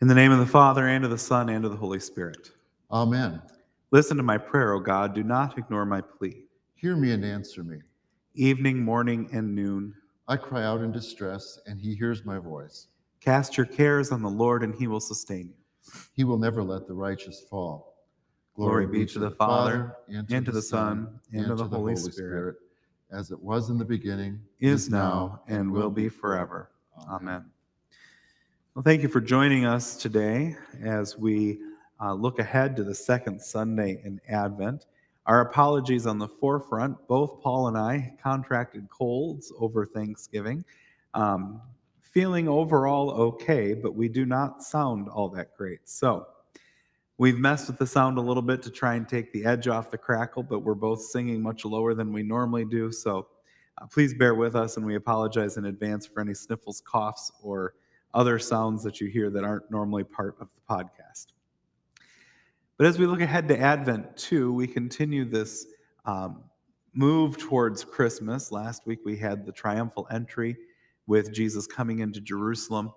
In 0.00 0.08
the 0.08 0.14
name 0.14 0.32
of 0.32 0.38
the 0.38 0.46
Father, 0.46 0.88
and 0.88 1.04
of 1.04 1.10
the 1.10 1.18
Son, 1.18 1.50
and 1.50 1.62
of 1.62 1.70
the 1.70 1.76
Holy 1.76 2.00
Spirit. 2.00 2.52
Amen. 2.90 3.42
Listen 3.90 4.16
to 4.16 4.22
my 4.22 4.38
prayer, 4.38 4.72
O 4.72 4.80
God. 4.80 5.14
Do 5.14 5.22
not 5.22 5.58
ignore 5.58 5.84
my 5.84 6.00
plea. 6.00 6.44
Hear 6.74 6.96
me 6.96 7.12
and 7.12 7.22
answer 7.22 7.62
me. 7.62 7.80
Evening, 8.34 8.82
morning, 8.82 9.28
and 9.30 9.54
noon. 9.54 9.92
I 10.26 10.38
cry 10.38 10.64
out 10.64 10.80
in 10.80 10.90
distress, 10.90 11.58
and 11.66 11.78
he 11.78 11.94
hears 11.94 12.24
my 12.24 12.38
voice. 12.38 12.86
Cast 13.20 13.58
your 13.58 13.66
cares 13.66 14.10
on 14.10 14.22
the 14.22 14.30
Lord, 14.30 14.62
and 14.62 14.74
he 14.74 14.86
will 14.86 15.00
sustain 15.00 15.48
you. 15.48 15.92
He 16.14 16.24
will 16.24 16.38
never 16.38 16.62
let 16.62 16.86
the 16.86 16.94
righteous 16.94 17.44
fall. 17.50 17.96
Glory 18.56 18.86
be 18.86 19.04
to 19.04 19.18
the 19.18 19.32
Father, 19.32 19.96
and 20.08 20.46
to 20.46 20.50
the 20.50 20.62
Son, 20.62 21.20
and 21.30 21.48
to 21.48 21.56
the 21.56 21.68
Holy 21.68 21.96
Spirit, 21.96 22.56
as 23.12 23.32
it 23.32 23.42
was 23.42 23.68
in 23.68 23.76
the 23.76 23.84
beginning, 23.84 24.40
is 24.60 24.88
now, 24.88 25.42
and 25.46 25.70
will 25.70 25.90
be 25.90 26.08
forever. 26.08 26.70
Amen. 27.06 27.44
Well, 28.80 28.84
thank 28.84 29.02
you 29.02 29.10
for 29.10 29.20
joining 29.20 29.66
us 29.66 29.94
today 29.94 30.56
as 30.82 31.18
we 31.18 31.60
uh, 32.00 32.14
look 32.14 32.38
ahead 32.38 32.76
to 32.76 32.82
the 32.82 32.94
second 32.94 33.38
Sunday 33.38 34.00
in 34.06 34.18
Advent. 34.26 34.86
Our 35.26 35.42
apologies 35.42 36.06
on 36.06 36.18
the 36.18 36.26
forefront. 36.26 36.96
Both 37.06 37.42
Paul 37.42 37.68
and 37.68 37.76
I 37.76 38.14
contracted 38.22 38.88
colds 38.88 39.52
over 39.58 39.84
Thanksgiving. 39.84 40.64
Um, 41.12 41.60
feeling 42.00 42.48
overall 42.48 43.10
okay, 43.10 43.74
but 43.74 43.94
we 43.94 44.08
do 44.08 44.24
not 44.24 44.62
sound 44.62 45.10
all 45.10 45.28
that 45.28 45.54
great. 45.58 45.80
So 45.84 46.28
we've 47.18 47.38
messed 47.38 47.66
with 47.66 47.76
the 47.76 47.86
sound 47.86 48.16
a 48.16 48.22
little 48.22 48.42
bit 48.42 48.62
to 48.62 48.70
try 48.70 48.94
and 48.94 49.06
take 49.06 49.30
the 49.34 49.44
edge 49.44 49.68
off 49.68 49.90
the 49.90 49.98
crackle, 49.98 50.42
but 50.42 50.60
we're 50.60 50.72
both 50.72 51.02
singing 51.02 51.42
much 51.42 51.66
lower 51.66 51.92
than 51.92 52.14
we 52.14 52.22
normally 52.22 52.64
do. 52.64 52.90
So 52.92 53.26
uh, 53.76 53.88
please 53.88 54.14
bear 54.14 54.34
with 54.34 54.56
us, 54.56 54.78
and 54.78 54.86
we 54.86 54.94
apologize 54.94 55.58
in 55.58 55.66
advance 55.66 56.06
for 56.06 56.22
any 56.22 56.32
sniffles, 56.32 56.80
coughs, 56.80 57.30
or 57.42 57.74
other 58.14 58.38
sounds 58.38 58.82
that 58.84 59.00
you 59.00 59.08
hear 59.08 59.30
that 59.30 59.44
aren't 59.44 59.70
normally 59.70 60.04
part 60.04 60.36
of 60.40 60.48
the 60.54 60.74
podcast. 60.74 61.26
But 62.76 62.86
as 62.86 62.98
we 62.98 63.06
look 63.06 63.20
ahead 63.20 63.48
to 63.48 63.58
Advent 63.58 64.16
2, 64.16 64.52
we 64.52 64.66
continue 64.66 65.24
this 65.24 65.66
um, 66.06 66.44
move 66.94 67.36
towards 67.36 67.84
Christmas. 67.84 68.50
Last 68.50 68.86
week 68.86 69.00
we 69.04 69.16
had 69.16 69.44
the 69.44 69.52
triumphal 69.52 70.08
entry 70.10 70.56
with 71.06 71.32
Jesus 71.32 71.66
coming 71.66 71.98
into 71.98 72.20
Jerusalem, 72.20 72.92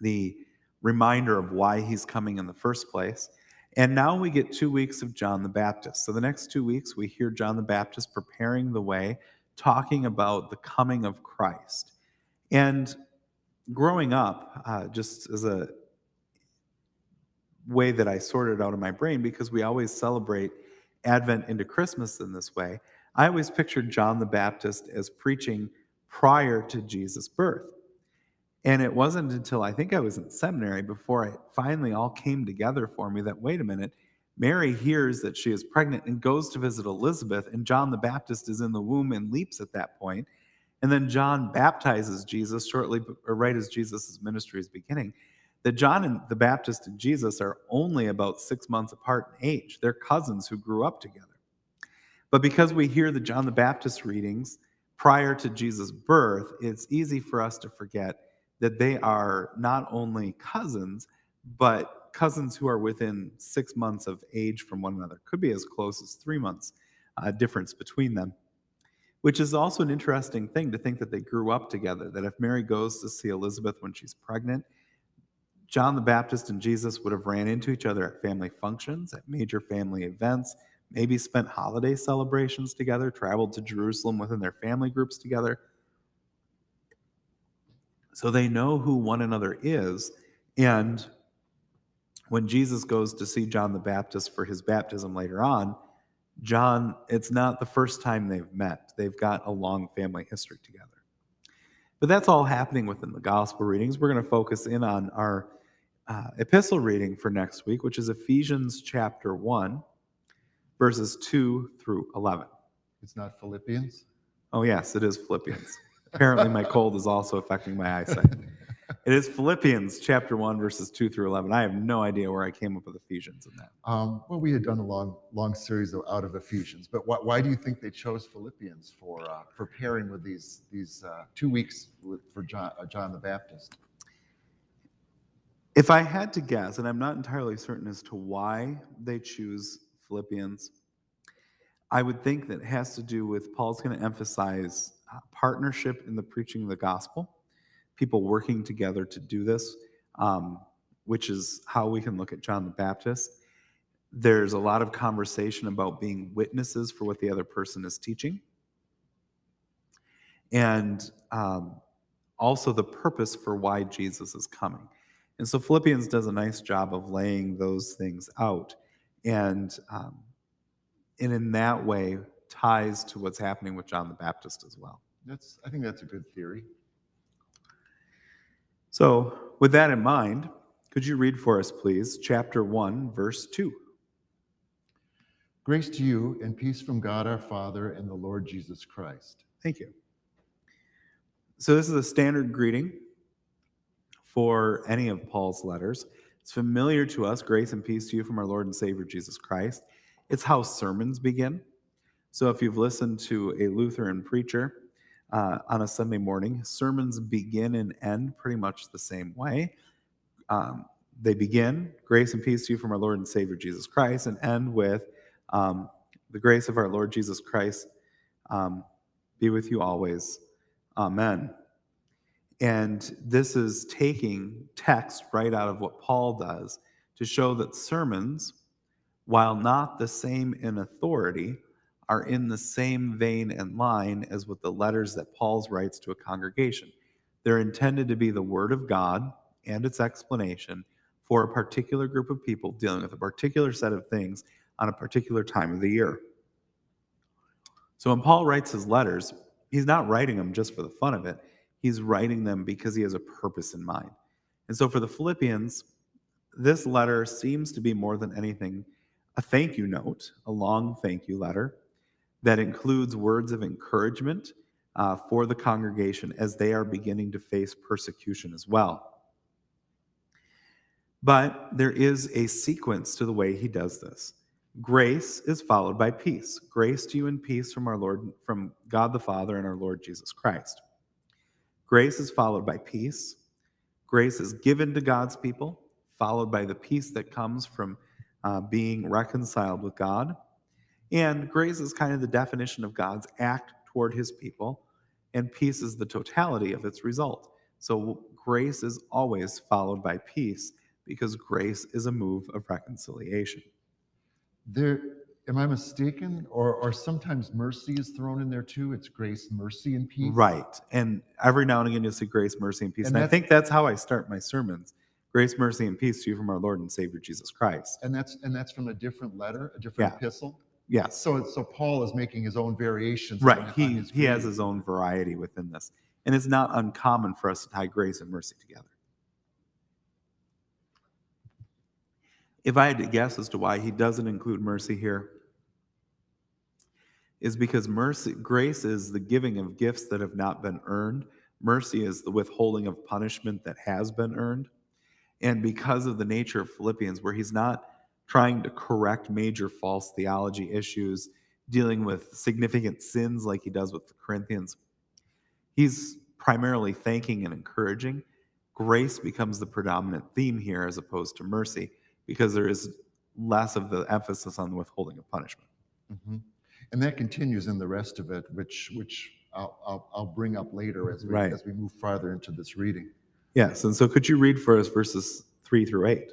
the 0.00 0.36
reminder 0.82 1.38
of 1.38 1.52
why 1.52 1.80
he's 1.80 2.04
coming 2.04 2.38
in 2.38 2.46
the 2.46 2.54
first 2.54 2.90
place. 2.90 3.28
And 3.76 3.94
now 3.94 4.16
we 4.16 4.28
get 4.30 4.52
two 4.52 4.70
weeks 4.70 5.00
of 5.00 5.14
John 5.14 5.42
the 5.42 5.48
Baptist. 5.48 6.04
So 6.04 6.12
the 6.12 6.20
next 6.20 6.50
two 6.50 6.62
weeks, 6.62 6.96
we 6.96 7.06
hear 7.06 7.30
John 7.30 7.56
the 7.56 7.62
Baptist 7.62 8.12
preparing 8.12 8.72
the 8.72 8.82
way, 8.82 9.18
talking 9.56 10.06
about 10.06 10.50
the 10.50 10.56
coming 10.56 11.04
of 11.04 11.22
Christ. 11.22 11.92
And 12.50 12.94
growing 13.72 14.12
up, 14.12 14.62
uh, 14.66 14.88
just 14.88 15.30
as 15.30 15.44
a 15.44 15.68
way 17.68 17.92
that 17.92 18.08
I 18.08 18.18
sorted 18.18 18.60
out 18.60 18.74
in 18.74 18.80
my 18.80 18.90
brain, 18.90 19.22
because 19.22 19.52
we 19.52 19.62
always 19.62 19.92
celebrate 19.92 20.50
Advent 21.04 21.48
into 21.48 21.64
Christmas 21.64 22.20
in 22.20 22.32
this 22.32 22.54
way, 22.56 22.80
I 23.14 23.26
always 23.26 23.50
pictured 23.50 23.90
John 23.90 24.18
the 24.18 24.26
Baptist 24.26 24.88
as 24.88 25.10
preaching 25.10 25.68
prior 26.08 26.62
to 26.62 26.82
Jesus' 26.82 27.28
birth. 27.28 27.66
And 28.64 28.80
it 28.80 28.92
wasn't 28.92 29.32
until 29.32 29.62
I 29.62 29.72
think 29.72 29.92
I 29.92 30.00
was 30.00 30.18
in 30.18 30.30
seminary 30.30 30.82
before 30.82 31.26
it 31.26 31.38
finally 31.54 31.92
all 31.92 32.10
came 32.10 32.46
together 32.46 32.86
for 32.86 33.10
me 33.10 33.20
that, 33.22 33.40
wait 33.40 33.60
a 33.60 33.64
minute, 33.64 33.92
Mary 34.38 34.72
hears 34.72 35.20
that 35.20 35.36
she 35.36 35.52
is 35.52 35.64
pregnant 35.64 36.04
and 36.06 36.20
goes 36.20 36.48
to 36.50 36.58
visit 36.58 36.86
Elizabeth, 36.86 37.48
and 37.52 37.66
John 37.66 37.90
the 37.90 37.96
Baptist 37.96 38.48
is 38.48 38.60
in 38.60 38.72
the 38.72 38.80
womb 38.80 39.12
and 39.12 39.32
leaps 39.32 39.60
at 39.60 39.72
that 39.72 39.98
point. 39.98 40.26
And 40.82 40.90
then 40.90 41.08
John 41.08 41.52
baptizes 41.52 42.24
Jesus 42.24 42.68
shortly, 42.68 43.00
or 43.26 43.36
right 43.36 43.56
as 43.56 43.68
Jesus' 43.68 44.18
ministry 44.20 44.60
is 44.60 44.68
beginning. 44.68 45.14
That 45.62 45.72
John 45.72 46.02
and 46.04 46.20
the 46.28 46.34
Baptist 46.36 46.88
and 46.88 46.98
Jesus 46.98 47.40
are 47.40 47.58
only 47.70 48.08
about 48.08 48.40
six 48.40 48.68
months 48.68 48.92
apart 48.92 49.36
in 49.40 49.48
age. 49.48 49.78
They're 49.80 49.92
cousins 49.92 50.48
who 50.48 50.58
grew 50.58 50.84
up 50.84 51.00
together. 51.00 51.26
But 52.32 52.42
because 52.42 52.74
we 52.74 52.88
hear 52.88 53.12
the 53.12 53.20
John 53.20 53.46
the 53.46 53.52
Baptist 53.52 54.04
readings 54.04 54.58
prior 54.96 55.36
to 55.36 55.48
Jesus' 55.48 55.92
birth, 55.92 56.52
it's 56.60 56.88
easy 56.90 57.20
for 57.20 57.40
us 57.40 57.58
to 57.58 57.68
forget 57.68 58.16
that 58.58 58.78
they 58.78 58.98
are 58.98 59.50
not 59.56 59.86
only 59.92 60.32
cousins, 60.32 61.06
but 61.58 62.10
cousins 62.12 62.56
who 62.56 62.66
are 62.66 62.78
within 62.78 63.30
six 63.38 63.76
months 63.76 64.08
of 64.08 64.24
age 64.34 64.62
from 64.62 64.82
one 64.82 64.94
another. 64.94 65.20
Could 65.26 65.40
be 65.40 65.52
as 65.52 65.64
close 65.64 66.02
as 66.02 66.14
three 66.14 66.38
months 66.38 66.72
uh, 67.18 67.30
difference 67.30 67.72
between 67.72 68.14
them 68.14 68.32
which 69.22 69.40
is 69.40 69.54
also 69.54 69.82
an 69.82 69.90
interesting 69.90 70.46
thing 70.48 70.70
to 70.70 70.78
think 70.78 70.98
that 70.98 71.10
they 71.10 71.20
grew 71.20 71.50
up 71.50 71.70
together. 71.70 72.10
That 72.10 72.24
if 72.24 72.34
Mary 72.38 72.62
goes 72.62 73.00
to 73.00 73.08
see 73.08 73.28
Elizabeth 73.28 73.76
when 73.80 73.92
she's 73.92 74.14
pregnant, 74.14 74.64
John 75.66 75.94
the 75.94 76.02
Baptist 76.02 76.50
and 76.50 76.60
Jesus 76.60 77.00
would 77.00 77.12
have 77.12 77.26
ran 77.26 77.48
into 77.48 77.70
each 77.70 77.86
other 77.86 78.06
at 78.06 78.20
family 78.20 78.50
functions, 78.60 79.14
at 79.14 79.26
major 79.26 79.60
family 79.60 80.04
events, 80.04 80.54
maybe 80.90 81.16
spent 81.16 81.48
holiday 81.48 81.94
celebrations 81.94 82.74
together, 82.74 83.10
traveled 83.10 83.52
to 83.54 83.62
Jerusalem 83.62 84.18
within 84.18 84.38
their 84.38 84.56
family 84.62 84.90
groups 84.90 85.16
together. 85.16 85.60
So 88.12 88.30
they 88.30 88.48
know 88.48 88.76
who 88.76 88.96
one 88.96 89.22
another 89.22 89.58
is. 89.62 90.12
And 90.58 91.04
when 92.28 92.46
Jesus 92.46 92.84
goes 92.84 93.14
to 93.14 93.24
see 93.24 93.46
John 93.46 93.72
the 93.72 93.78
Baptist 93.78 94.34
for 94.34 94.44
his 94.44 94.60
baptism 94.60 95.14
later 95.14 95.42
on, 95.42 95.74
John, 96.40 96.96
it's 97.08 97.30
not 97.30 97.60
the 97.60 97.66
first 97.66 98.02
time 98.02 98.28
they've 98.28 98.52
met. 98.52 98.92
They've 98.96 99.16
got 99.16 99.46
a 99.46 99.50
long 99.50 99.88
family 99.94 100.26
history 100.28 100.58
together. 100.62 100.86
But 102.00 102.08
that's 102.08 102.28
all 102.28 102.44
happening 102.44 102.86
within 102.86 103.12
the 103.12 103.20
gospel 103.20 103.64
readings. 103.64 103.98
We're 103.98 104.10
going 104.12 104.22
to 104.22 104.28
focus 104.28 104.66
in 104.66 104.82
on 104.82 105.10
our 105.10 105.50
uh, 106.08 106.28
epistle 106.38 106.80
reading 106.80 107.16
for 107.16 107.30
next 107.30 107.64
week, 107.64 107.84
which 107.84 107.98
is 107.98 108.08
Ephesians 108.08 108.82
chapter 108.82 109.36
1, 109.36 109.80
verses 110.78 111.16
2 111.22 111.70
through 111.78 112.08
11. 112.16 112.46
It's 113.02 113.16
not 113.16 113.38
Philippians? 113.38 114.06
Oh, 114.52 114.62
yes, 114.62 114.96
it 114.96 115.02
is 115.02 115.16
Philippians. 115.16 115.78
Apparently, 116.12 116.48
my 116.48 116.64
cold 116.64 116.96
is 116.96 117.06
also 117.06 117.36
affecting 117.36 117.76
my 117.76 118.00
eyesight. 118.00 118.26
It 119.04 119.12
is 119.12 119.28
Philippians 119.28 119.98
chapter 119.98 120.36
1, 120.36 120.58
verses 120.58 120.88
2 120.88 121.08
through 121.08 121.26
11. 121.26 121.52
I 121.52 121.60
have 121.62 121.74
no 121.74 122.04
idea 122.04 122.30
where 122.30 122.44
I 122.44 122.52
came 122.52 122.76
up 122.76 122.86
with 122.86 122.94
Ephesians 122.94 123.46
in 123.46 123.52
that. 123.56 123.70
Um, 123.84 124.22
well, 124.28 124.38
we 124.38 124.52
had 124.52 124.62
done 124.62 124.78
a 124.78 124.86
long, 124.86 125.16
long 125.32 125.56
series 125.56 125.92
of, 125.92 126.02
out 126.08 126.22
of 126.22 126.36
Ephesians, 126.36 126.86
but 126.86 127.04
why, 127.08 127.16
why 127.20 127.40
do 127.40 127.50
you 127.50 127.56
think 127.56 127.80
they 127.80 127.90
chose 127.90 128.28
Philippians 128.32 128.92
for 129.00 129.28
uh, 129.28 129.40
preparing 129.56 130.08
with 130.08 130.22
these, 130.22 130.62
these 130.70 131.02
uh, 131.02 131.24
two 131.34 131.50
weeks 131.50 131.88
with, 132.04 132.20
for 132.32 132.44
John, 132.44 132.70
uh, 132.80 132.86
John 132.86 133.10
the 133.10 133.18
Baptist? 133.18 133.76
If 135.74 135.90
I 135.90 136.02
had 136.02 136.32
to 136.34 136.40
guess, 136.40 136.78
and 136.78 136.86
I'm 136.86 137.00
not 137.00 137.16
entirely 137.16 137.56
certain 137.56 137.88
as 137.88 138.04
to 138.04 138.14
why 138.14 138.80
they 139.02 139.18
choose 139.18 139.80
Philippians, 140.06 140.70
I 141.90 142.02
would 142.02 142.22
think 142.22 142.46
that 142.46 142.60
it 142.60 142.66
has 142.66 142.94
to 142.94 143.02
do 143.02 143.26
with 143.26 143.52
Paul's 143.52 143.80
going 143.80 143.98
to 143.98 144.04
emphasize 144.04 144.92
uh, 145.12 145.18
partnership 145.32 146.04
in 146.06 146.14
the 146.14 146.22
preaching 146.22 146.62
of 146.62 146.68
the 146.68 146.76
gospel 146.76 147.28
people 148.02 148.24
working 148.24 148.64
together 148.64 149.04
to 149.04 149.20
do 149.20 149.44
this, 149.44 149.76
um, 150.18 150.58
which 151.04 151.30
is 151.30 151.60
how 151.66 151.86
we 151.86 152.00
can 152.00 152.16
look 152.16 152.32
at 152.32 152.40
John 152.40 152.64
the 152.64 152.70
Baptist. 152.72 153.30
There's 154.10 154.54
a 154.54 154.58
lot 154.58 154.82
of 154.82 154.90
conversation 154.90 155.68
about 155.68 156.00
being 156.00 156.32
witnesses 156.34 156.90
for 156.90 157.04
what 157.04 157.20
the 157.20 157.30
other 157.30 157.44
person 157.44 157.84
is 157.84 157.98
teaching. 157.98 158.40
And 160.50 161.08
um, 161.30 161.76
also 162.40 162.72
the 162.72 162.82
purpose 162.82 163.36
for 163.36 163.54
why 163.54 163.84
Jesus 163.84 164.34
is 164.34 164.48
coming. 164.48 164.88
And 165.38 165.48
so 165.48 165.60
Philippians 165.60 166.08
does 166.08 166.26
a 166.26 166.32
nice 166.32 166.60
job 166.60 166.96
of 166.96 167.08
laying 167.08 167.56
those 167.56 167.92
things 167.92 168.28
out. 168.40 168.74
And, 169.24 169.72
um, 169.92 170.18
and 171.20 171.32
in 171.32 171.52
that 171.52 171.86
way, 171.86 172.18
ties 172.50 173.04
to 173.04 173.20
what's 173.20 173.38
happening 173.38 173.76
with 173.76 173.86
John 173.86 174.08
the 174.08 174.14
Baptist 174.14 174.64
as 174.66 174.76
well. 174.76 175.00
That's, 175.24 175.60
I 175.64 175.70
think 175.70 175.84
that's 175.84 176.02
a 176.02 176.06
good 176.06 176.24
theory. 176.34 176.64
So, 178.92 179.38
with 179.58 179.72
that 179.72 179.88
in 179.88 180.02
mind, 180.02 180.50
could 180.90 181.06
you 181.06 181.16
read 181.16 181.40
for 181.40 181.58
us, 181.58 181.72
please, 181.72 182.18
chapter 182.18 182.62
1, 182.62 183.12
verse 183.12 183.46
2? 183.46 183.72
Grace 185.64 185.88
to 185.88 186.04
you 186.04 186.38
and 186.42 186.54
peace 186.54 186.82
from 186.82 187.00
God 187.00 187.26
our 187.26 187.38
Father 187.38 187.92
and 187.92 188.06
the 188.06 188.14
Lord 188.14 188.46
Jesus 188.46 188.84
Christ. 188.84 189.44
Thank 189.62 189.80
you. 189.80 189.88
So, 191.56 191.74
this 191.74 191.88
is 191.88 191.94
a 191.94 192.02
standard 192.02 192.52
greeting 192.52 192.92
for 194.26 194.84
any 194.86 195.08
of 195.08 195.26
Paul's 195.26 195.64
letters. 195.64 196.04
It's 196.42 196.52
familiar 196.52 197.06
to 197.06 197.24
us 197.24 197.40
grace 197.40 197.72
and 197.72 197.82
peace 197.82 198.10
to 198.10 198.16
you 198.18 198.24
from 198.24 198.38
our 198.38 198.46
Lord 198.46 198.66
and 198.66 198.76
Savior 198.76 199.04
Jesus 199.04 199.38
Christ. 199.38 199.84
It's 200.28 200.42
how 200.42 200.60
sermons 200.60 201.18
begin. 201.18 201.62
So, 202.30 202.50
if 202.50 202.60
you've 202.60 202.76
listened 202.76 203.20
to 203.20 203.56
a 203.58 203.68
Lutheran 203.68 204.22
preacher, 204.22 204.74
uh, 205.32 205.58
on 205.68 205.82
a 205.82 205.88
Sunday 205.88 206.18
morning. 206.18 206.62
Sermons 206.62 207.18
begin 207.18 207.74
and 207.76 207.94
end 208.02 208.36
pretty 208.36 208.56
much 208.56 208.90
the 208.90 208.98
same 208.98 209.34
way. 209.34 209.74
Um, 210.48 210.84
they 211.20 211.34
begin, 211.34 211.92
grace 212.04 212.34
and 212.34 212.42
peace 212.42 212.66
to 212.66 212.74
you 212.74 212.78
from 212.78 212.92
our 212.92 212.98
Lord 212.98 213.18
and 213.18 213.26
Savior 213.26 213.56
Jesus 213.56 213.86
Christ, 213.86 214.26
and 214.26 214.38
end 214.42 214.72
with 214.72 215.02
um, 215.50 215.88
the 216.30 216.38
grace 216.38 216.68
of 216.68 216.76
our 216.76 216.88
Lord 216.88 217.12
Jesus 217.12 217.40
Christ 217.40 217.88
um, 218.50 218.84
be 219.38 219.50
with 219.50 219.70
you 219.70 219.80
always. 219.80 220.40
Amen. 220.96 221.50
And 222.60 223.16
this 223.24 223.56
is 223.56 223.86
taking 223.86 224.68
text 224.76 225.24
right 225.32 225.52
out 225.52 225.68
of 225.68 225.80
what 225.80 226.00
Paul 226.00 226.34
does 226.34 226.78
to 227.16 227.24
show 227.24 227.54
that 227.54 227.74
sermons, 227.74 228.52
while 229.26 229.54
not 229.54 229.98
the 229.98 230.08
same 230.08 230.54
in 230.60 230.78
authority, 230.78 231.56
are 232.12 232.24
in 232.24 232.46
the 232.46 232.58
same 232.58 233.16
vein 233.16 233.50
and 233.50 233.78
line 233.78 234.26
as 234.30 234.46
with 234.46 234.60
the 234.60 234.70
letters 234.70 235.14
that 235.14 235.34
Paul's 235.34 235.70
writes 235.70 235.98
to 235.98 236.10
a 236.10 236.14
congregation. 236.14 236.92
They're 237.42 237.60
intended 237.60 238.06
to 238.08 238.16
be 238.16 238.30
the 238.30 238.42
Word 238.42 238.70
of 238.70 238.86
God 238.86 239.32
and 239.64 239.86
its 239.86 239.98
explanation 239.98 240.84
for 241.22 241.42
a 241.42 241.48
particular 241.48 242.06
group 242.06 242.28
of 242.28 242.44
people 242.44 242.72
dealing 242.72 243.00
with 243.00 243.14
a 243.14 243.16
particular 243.16 243.72
set 243.72 243.94
of 243.94 244.06
things 244.08 244.44
on 244.78 244.90
a 244.90 244.92
particular 244.92 245.42
time 245.42 245.72
of 245.72 245.80
the 245.80 245.88
year. 245.88 246.20
So 247.96 248.10
when 248.10 248.20
Paul 248.20 248.44
writes 248.44 248.72
his 248.72 248.86
letters, 248.86 249.32
he's 249.70 249.86
not 249.86 250.06
writing 250.06 250.36
them 250.36 250.52
just 250.52 250.74
for 250.74 250.82
the 250.82 250.90
fun 250.90 251.14
of 251.14 251.24
it. 251.24 251.38
He's 251.78 252.02
writing 252.02 252.44
them 252.44 252.62
because 252.62 252.94
he 252.94 253.02
has 253.04 253.14
a 253.14 253.20
purpose 253.20 253.72
in 253.72 253.82
mind. 253.82 254.10
And 254.68 254.76
so 254.76 254.86
for 254.86 255.00
the 255.00 255.08
Philippians, 255.08 255.84
this 256.58 256.84
letter 256.84 257.24
seems 257.24 257.72
to 257.72 257.80
be 257.80 257.94
more 257.94 258.18
than 258.18 258.36
anything 258.36 258.84
a 259.38 259.40
thank 259.40 259.78
you 259.78 259.86
note, 259.86 260.30
a 260.44 260.52
long 260.52 260.94
thank 261.00 261.26
you 261.26 261.38
letter 261.38 261.78
that 262.42 262.58
includes 262.58 263.16
words 263.16 263.52
of 263.52 263.62
encouragement 263.62 264.52
uh, 264.96 265.16
for 265.28 265.46
the 265.46 265.54
congregation 265.54 266.34
as 266.38 266.56
they 266.56 266.72
are 266.72 266.84
beginning 266.84 267.32
to 267.32 267.38
face 267.38 267.74
persecution 267.74 268.52
as 268.52 268.66
well. 268.68 269.12
But 271.22 271.68
there 271.72 271.92
is 271.92 272.30
a 272.34 272.46
sequence 272.48 273.14
to 273.16 273.24
the 273.24 273.32
way 273.32 273.56
he 273.56 273.68
does 273.68 274.00
this. 274.00 274.34
Grace 274.80 275.40
is 275.40 275.60
followed 275.60 275.98
by 275.98 276.10
peace. 276.10 276.58
Grace 276.58 277.06
to 277.06 277.18
you 277.18 277.26
and 277.26 277.42
peace 277.42 277.72
from 277.72 277.86
our 277.86 277.96
Lord, 277.96 278.32
from 278.44 278.72
God 278.88 279.12
the 279.12 279.20
Father 279.20 279.58
and 279.58 279.66
our 279.66 279.76
Lord 279.76 280.02
Jesus 280.02 280.32
Christ. 280.32 280.80
Grace 281.86 282.18
is 282.18 282.30
followed 282.30 282.64
by 282.64 282.78
peace. 282.78 283.36
Grace 284.06 284.40
is 284.40 284.54
given 284.54 284.94
to 284.94 285.00
God's 285.00 285.36
people, 285.36 285.80
followed 286.18 286.50
by 286.50 286.64
the 286.64 286.74
peace 286.74 287.10
that 287.10 287.30
comes 287.30 287.66
from 287.66 287.98
uh, 288.44 288.60
being 288.60 289.08
reconciled 289.08 289.82
with 289.82 289.94
God. 289.94 290.34
And 291.12 291.50
grace 291.50 291.80
is 291.80 291.92
kind 291.92 292.12
of 292.12 292.20
the 292.20 292.26
definition 292.26 292.84
of 292.84 292.94
God's 292.94 293.26
act 293.38 293.72
toward 293.92 294.14
his 294.14 294.32
people, 294.32 294.82
and 295.34 295.52
peace 295.52 295.82
is 295.82 295.96
the 295.96 296.06
totality 296.06 296.72
of 296.72 296.84
its 296.84 297.04
result. 297.04 297.50
So 297.78 298.24
grace 298.36 298.82
is 298.82 299.02
always 299.10 299.58
followed 299.68 300.02
by 300.02 300.18
peace 300.18 300.72
because 301.06 301.36
grace 301.36 301.86
is 301.92 302.06
a 302.06 302.12
move 302.12 302.48
of 302.54 302.64
reconciliation. 302.68 303.62
There, 304.66 305.00
am 305.48 305.58
I 305.58 305.66
mistaken? 305.66 306.46
Or, 306.50 306.74
or 306.74 306.92
sometimes 306.92 307.52
mercy 307.52 307.94
is 307.94 308.10
thrown 308.10 308.40
in 308.40 308.48
there 308.48 308.62
too? 308.62 308.92
It's 308.92 309.08
grace, 309.08 309.48
mercy, 309.50 309.96
and 309.96 310.08
peace? 310.08 310.32
Right. 310.32 310.80
And 310.92 311.22
every 311.42 311.66
now 311.66 311.80
and 311.80 311.88
again, 311.88 312.04
you'll 312.04 312.12
see 312.12 312.26
grace, 312.26 312.56
mercy, 312.60 312.84
and 312.84 312.94
peace. 312.94 313.08
And 313.08 313.16
And, 313.16 313.24
I 313.24 313.28
think 313.28 313.48
that's 313.48 313.68
how 313.68 313.86
I 313.86 313.96
start 313.96 314.30
my 314.30 314.38
sermons 314.38 314.94
grace, 315.32 315.58
mercy, 315.58 315.86
and 315.86 315.98
peace 315.98 316.22
to 316.22 316.30
you 316.30 316.36
from 316.36 316.50
our 316.50 316.58
Lord 316.58 316.78
and 316.78 316.92
Savior 316.92 317.18
Jesus 317.18 317.50
Christ. 317.50 317.98
And 318.02 318.14
that's, 318.14 318.36
and 318.42 318.54
that's 318.54 318.70
from 318.70 318.88
a 318.88 318.94
different 318.94 319.36
letter, 319.36 319.72
a 319.74 319.80
different 319.80 320.12
Yeah. 320.12 320.16
epistle? 320.16 320.60
Yes. 320.92 321.16
So, 321.16 321.42
so 321.42 321.64
Paul 321.64 322.02
is 322.02 322.14
making 322.14 322.44
his 322.44 322.54
own 322.54 322.76
variations. 322.76 323.40
Right. 323.40 323.58
on 323.58 323.72
He, 323.72 323.94
his 323.94 324.10
he 324.10 324.24
has 324.24 324.44
his 324.44 324.60
own 324.60 324.82
variety 324.82 325.36
within 325.36 325.70
this. 325.70 325.90
And 326.26 326.34
it's 326.34 326.46
not 326.46 326.68
uncommon 326.74 327.34
for 327.34 327.48
us 327.48 327.64
to 327.64 327.70
tie 327.70 327.86
grace 327.86 328.20
and 328.20 328.30
mercy 328.30 328.56
together. 328.60 328.90
If 332.62 332.76
I 332.76 332.88
had 332.88 332.98
to 332.98 333.06
guess 333.06 333.38
as 333.38 333.48
to 333.48 333.58
why 333.58 333.78
he 333.78 333.90
doesn't 333.90 334.28
include 334.28 334.60
mercy 334.60 334.94
here, 334.94 335.30
is 337.40 337.56
because 337.56 337.88
mercy, 337.88 338.32
grace 338.32 338.84
is 338.84 339.10
the 339.10 339.18
giving 339.18 339.56
of 339.56 339.78
gifts 339.78 340.08
that 340.08 340.20
have 340.20 340.36
not 340.36 340.62
been 340.62 340.78
earned. 340.84 341.24
Mercy 341.62 342.04
is 342.04 342.20
the 342.20 342.30
withholding 342.30 342.86
of 342.86 343.02
punishment 343.06 343.64
that 343.64 343.78
has 343.82 344.12
been 344.12 344.34
earned. 344.34 344.68
And 345.40 345.62
because 345.62 346.04
of 346.04 346.18
the 346.18 346.24
nature 346.26 346.60
of 346.60 346.70
Philippians, 346.70 347.22
where 347.22 347.32
he's 347.32 347.50
not 347.50 347.91
trying 348.32 348.62
to 348.62 348.70
correct 348.70 349.28
major 349.28 349.68
false 349.68 350.12
theology 350.16 350.72
issues, 350.72 351.28
dealing 351.68 352.02
with 352.02 352.30
significant 352.32 353.02
sins 353.02 353.44
like 353.44 353.62
he 353.62 353.68
does 353.68 353.92
with 353.92 354.08
the 354.08 354.14
Corinthians, 354.26 354.78
he's 355.76 356.16
primarily 356.38 356.94
thanking 356.94 357.44
and 357.44 357.52
encouraging. 357.52 358.22
Grace 358.72 359.18
becomes 359.18 359.58
the 359.58 359.66
predominant 359.66 360.24
theme 360.34 360.58
here 360.58 360.84
as 360.86 360.96
opposed 360.96 361.36
to 361.36 361.44
mercy 361.44 361.90
because 362.26 362.54
there 362.54 362.66
is 362.70 362.96
less 363.36 363.76
of 363.76 363.90
the 363.90 364.00
emphasis 364.10 364.58
on 364.58 364.70
the 364.70 364.76
withholding 364.76 365.18
of 365.18 365.30
punishment. 365.30 365.68
Mhm. 366.10 366.40
And 366.92 367.02
that 367.02 367.18
continues 367.18 367.66
in 367.66 367.76
the 367.78 367.86
rest 367.86 368.18
of 368.18 368.30
it, 368.30 368.44
which, 368.54 368.92
which 368.94 369.30
I'll, 369.52 369.78
I'll, 369.86 370.08
I'll 370.14 370.26
bring 370.34 370.56
up 370.56 370.72
later 370.72 371.10
as 371.10 371.22
we, 371.22 371.28
Right. 371.34 371.52
as 371.52 371.66
we 371.66 371.74
move 371.74 371.92
farther 371.92 372.32
into 372.32 372.50
this 372.50 372.78
reading. 372.78 373.10
Yes, 373.52 373.84
and 373.84 373.94
so 373.94 374.08
could 374.08 374.26
you 374.26 374.38
read 374.38 374.58
for 374.58 374.78
us 374.78 374.88
verses 374.88 375.44
three 375.64 375.84
through 375.84 376.06
eight? 376.06 376.32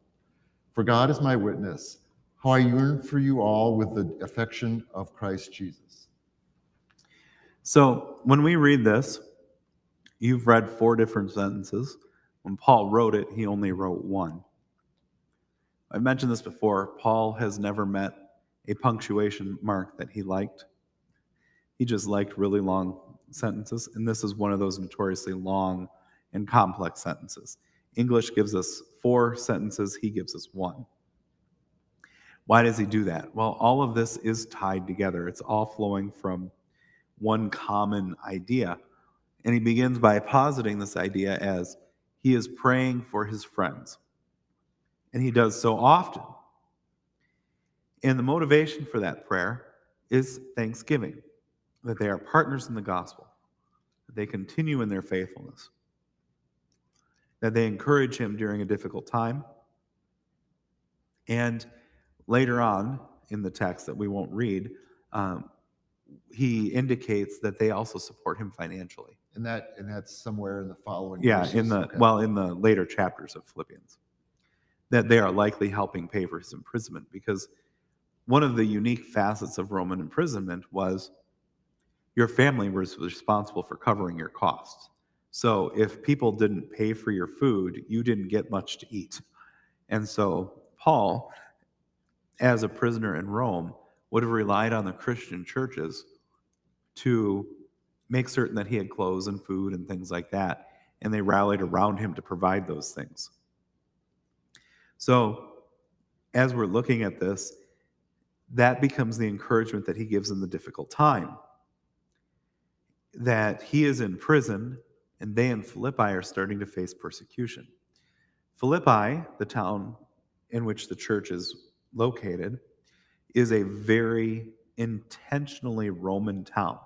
For 0.73 0.83
God 0.83 1.09
is 1.09 1.21
my 1.21 1.35
witness, 1.35 1.99
how 2.41 2.51
I 2.51 2.59
yearn 2.59 3.01
for 3.01 3.19
you 3.19 3.41
all 3.41 3.75
with 3.75 3.93
the 3.93 4.17
affection 4.23 4.85
of 4.93 5.13
Christ 5.13 5.51
Jesus. 5.53 6.07
So 7.63 8.19
when 8.23 8.41
we 8.41 8.55
read 8.55 8.83
this, 8.83 9.19
you've 10.19 10.47
read 10.47 10.69
four 10.69 10.95
different 10.95 11.31
sentences. 11.31 11.97
When 12.43 12.57
Paul 12.57 12.89
wrote 12.89 13.15
it, 13.15 13.27
he 13.35 13.45
only 13.45 13.71
wrote 13.71 14.03
one. 14.03 14.43
I've 15.91 16.01
mentioned 16.01 16.31
this 16.31 16.41
before. 16.41 16.87
Paul 16.99 17.33
has 17.33 17.59
never 17.59 17.85
met 17.85 18.13
a 18.67 18.73
punctuation 18.73 19.57
mark 19.61 19.97
that 19.97 20.09
he 20.09 20.23
liked. 20.23 20.65
He 21.77 21.85
just 21.85 22.07
liked 22.07 22.37
really 22.37 22.61
long 22.61 22.99
sentences, 23.31 23.89
and 23.95 24.07
this 24.07 24.23
is 24.23 24.35
one 24.35 24.53
of 24.53 24.59
those 24.59 24.79
notoriously 24.79 25.33
long 25.33 25.87
and 26.33 26.47
complex 26.47 27.01
sentences. 27.01 27.57
English 27.95 28.33
gives 28.35 28.55
us 28.55 28.81
four 29.01 29.35
sentences, 29.35 29.97
he 30.01 30.09
gives 30.09 30.35
us 30.35 30.49
one. 30.53 30.85
Why 32.45 32.63
does 32.63 32.77
he 32.77 32.85
do 32.85 33.03
that? 33.05 33.33
Well, 33.35 33.57
all 33.59 33.81
of 33.81 33.95
this 33.95 34.17
is 34.17 34.45
tied 34.47 34.87
together, 34.87 35.27
it's 35.27 35.41
all 35.41 35.65
flowing 35.65 36.11
from 36.11 36.51
one 37.19 37.49
common 37.49 38.15
idea. 38.27 38.77
And 39.45 39.53
he 39.53 39.59
begins 39.59 39.99
by 39.99 40.19
positing 40.19 40.79
this 40.79 40.97
idea 40.97 41.37
as 41.37 41.77
he 42.19 42.35
is 42.35 42.47
praying 42.47 43.01
for 43.01 43.25
his 43.25 43.43
friends. 43.43 43.97
And 45.13 45.23
he 45.23 45.31
does 45.31 45.59
so 45.59 45.77
often. 45.77 46.23
And 48.03 48.17
the 48.17 48.23
motivation 48.23 48.85
for 48.85 48.99
that 48.99 49.27
prayer 49.27 49.65
is 50.09 50.41
thanksgiving, 50.55 51.21
that 51.83 51.99
they 51.99 52.07
are 52.07 52.17
partners 52.17 52.67
in 52.67 52.75
the 52.75 52.81
gospel, 52.81 53.27
that 54.07 54.15
they 54.15 54.25
continue 54.25 54.81
in 54.81 54.89
their 54.89 55.01
faithfulness, 55.01 55.69
that 57.41 57.53
they 57.53 57.65
encourage 57.67 58.17
him 58.17 58.37
during 58.37 58.61
a 58.61 58.65
difficult 58.65 59.05
time. 59.07 59.43
And 61.27 61.65
later 62.27 62.61
on 62.61 62.99
in 63.29 63.41
the 63.41 63.49
text 63.51 63.85
that 63.87 63.95
we 63.97 64.07
won't 64.07 64.31
read, 64.31 64.71
um, 65.11 65.49
he 66.31 66.67
indicates 66.67 67.39
that 67.39 67.57
they 67.59 67.71
also 67.71 67.97
support 67.97 68.37
him 68.37 68.51
financially. 68.51 69.17
And 69.35 69.45
that 69.45 69.69
and 69.77 69.89
that's 69.89 70.15
somewhere 70.15 70.61
in 70.61 70.67
the 70.67 70.75
following 70.75 71.23
Yeah, 71.23 71.39
verses. 71.39 71.55
in 71.55 71.69
the 71.69 71.79
Okay. 71.85 71.97
well, 71.97 72.19
in 72.19 72.35
the 72.35 72.53
later 72.53 72.85
chapters 72.85 73.35
of 73.35 73.45
Philippians, 73.45 73.97
that 74.89 75.07
they 75.07 75.19
are 75.19 75.31
likely 75.31 75.69
helping 75.69 76.07
pay 76.07 76.25
for 76.25 76.37
his 76.37 76.51
imprisonment 76.53 77.09
because 77.11 77.47
one 78.25 78.43
of 78.43 78.55
the 78.55 78.65
unique 78.65 79.05
facets 79.05 79.57
of 79.57 79.71
Roman 79.71 79.99
imprisonment 80.01 80.65
was 80.71 81.11
your 82.15 82.27
family 82.27 82.69
was 82.69 82.97
responsible 82.97 83.63
for 83.63 83.77
covering 83.77 84.17
your 84.17 84.29
costs. 84.29 84.89
So 85.31 85.71
if 85.75 86.03
people 86.03 86.33
didn't 86.33 86.71
pay 86.71 86.93
for 86.93 87.11
your 87.11 87.27
food, 87.27 87.85
you 87.87 88.03
didn't 88.03 88.27
get 88.27 88.51
much 88.51 88.77
to 88.79 88.87
eat. 88.89 89.21
And 89.87 90.07
so 90.07 90.61
Paul, 90.77 91.31
as 92.41 92.63
a 92.63 92.69
prisoner 92.69 93.15
in 93.15 93.27
Rome, 93.27 93.73
would 94.09 94.23
have 94.23 94.31
relied 94.31 94.73
on 94.73 94.83
the 94.83 94.91
Christian 94.91 95.45
churches 95.45 96.03
to 96.95 97.47
make 98.09 98.27
certain 98.27 98.55
that 98.55 98.67
he 98.67 98.75
had 98.75 98.89
clothes 98.89 99.27
and 99.27 99.41
food 99.41 99.73
and 99.73 99.87
things 99.87 100.11
like 100.11 100.29
that. 100.31 100.67
And 101.01 101.13
they 101.13 101.21
rallied 101.21 101.61
around 101.61 101.97
him 101.97 102.13
to 102.15 102.21
provide 102.21 102.67
those 102.67 102.91
things. 102.91 103.31
So, 104.97 105.47
as 106.33 106.53
we're 106.53 106.65
looking 106.65 107.03
at 107.03 107.19
this, 107.19 107.53
that 108.53 108.81
becomes 108.81 109.17
the 109.17 109.27
encouragement 109.27 109.85
that 109.85 109.97
he 109.97 110.05
gives 110.05 110.29
in 110.29 110.41
the 110.41 110.47
difficult 110.47 110.91
time. 110.91 111.37
That 113.13 113.61
he 113.63 113.85
is 113.85 114.01
in 114.01 114.17
prison 114.17 114.77
and 115.21 115.35
they 115.35 115.49
in 115.49 115.61
Philippi 115.61 116.03
are 116.03 116.23
starting 116.23 116.59
to 116.59 116.65
face 116.65 116.93
persecution. 116.93 117.67
Philippi, 118.59 119.23
the 119.37 119.45
town 119.45 119.95
in 120.49 120.65
which 120.65 120.89
the 120.89 120.95
church 120.95 121.31
is 121.31 121.55
located, 121.93 122.59
is 123.33 123.51
a 123.51 123.63
very 123.63 124.49
intentionally 124.77 125.89
Roman 125.89 126.43
town. 126.43 126.79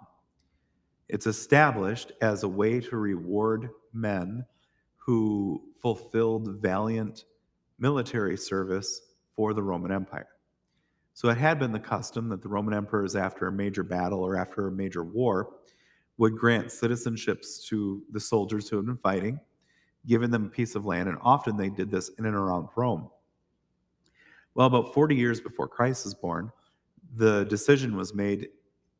It's 1.07 1.27
established 1.27 2.11
as 2.21 2.43
a 2.43 2.47
way 2.47 2.81
to 2.81 2.97
reward 2.97 3.69
men 3.93 4.45
who 4.97 5.61
fulfilled 5.81 6.61
valiant 6.61 7.25
military 7.79 8.37
service 8.37 9.01
for 9.35 9.53
the 9.53 9.63
Roman 9.63 9.91
Empire. 9.91 10.27
So 11.13 11.29
it 11.29 11.37
had 11.37 11.59
been 11.59 11.71
the 11.71 11.79
custom 11.79 12.27
that 12.29 12.41
the 12.41 12.49
Roman 12.49 12.73
emperors, 12.73 13.15
after 13.15 13.47
a 13.47 13.51
major 13.51 13.83
battle 13.83 14.19
or 14.19 14.35
after 14.35 14.67
a 14.67 14.71
major 14.71 15.03
war, 15.03 15.53
would 16.17 16.37
grant 16.37 16.67
citizenships 16.67 17.63
to 17.65 18.03
the 18.11 18.19
soldiers 18.19 18.69
who 18.69 18.77
had 18.77 18.85
been 18.85 18.97
fighting, 18.97 19.39
giving 20.05 20.31
them 20.31 20.45
a 20.45 20.49
piece 20.49 20.75
of 20.75 20.85
land, 20.85 21.09
and 21.09 21.17
often 21.21 21.57
they 21.57 21.69
did 21.69 21.91
this 21.91 22.09
in 22.17 22.25
and 22.25 22.35
around 22.35 22.69
Rome. 22.75 23.09
Well, 24.53 24.67
about 24.67 24.93
40 24.93 25.15
years 25.15 25.41
before 25.41 25.67
Christ 25.67 26.05
was 26.05 26.13
born, 26.13 26.51
the 27.15 27.43
decision 27.45 27.95
was 27.95 28.13
made 28.13 28.47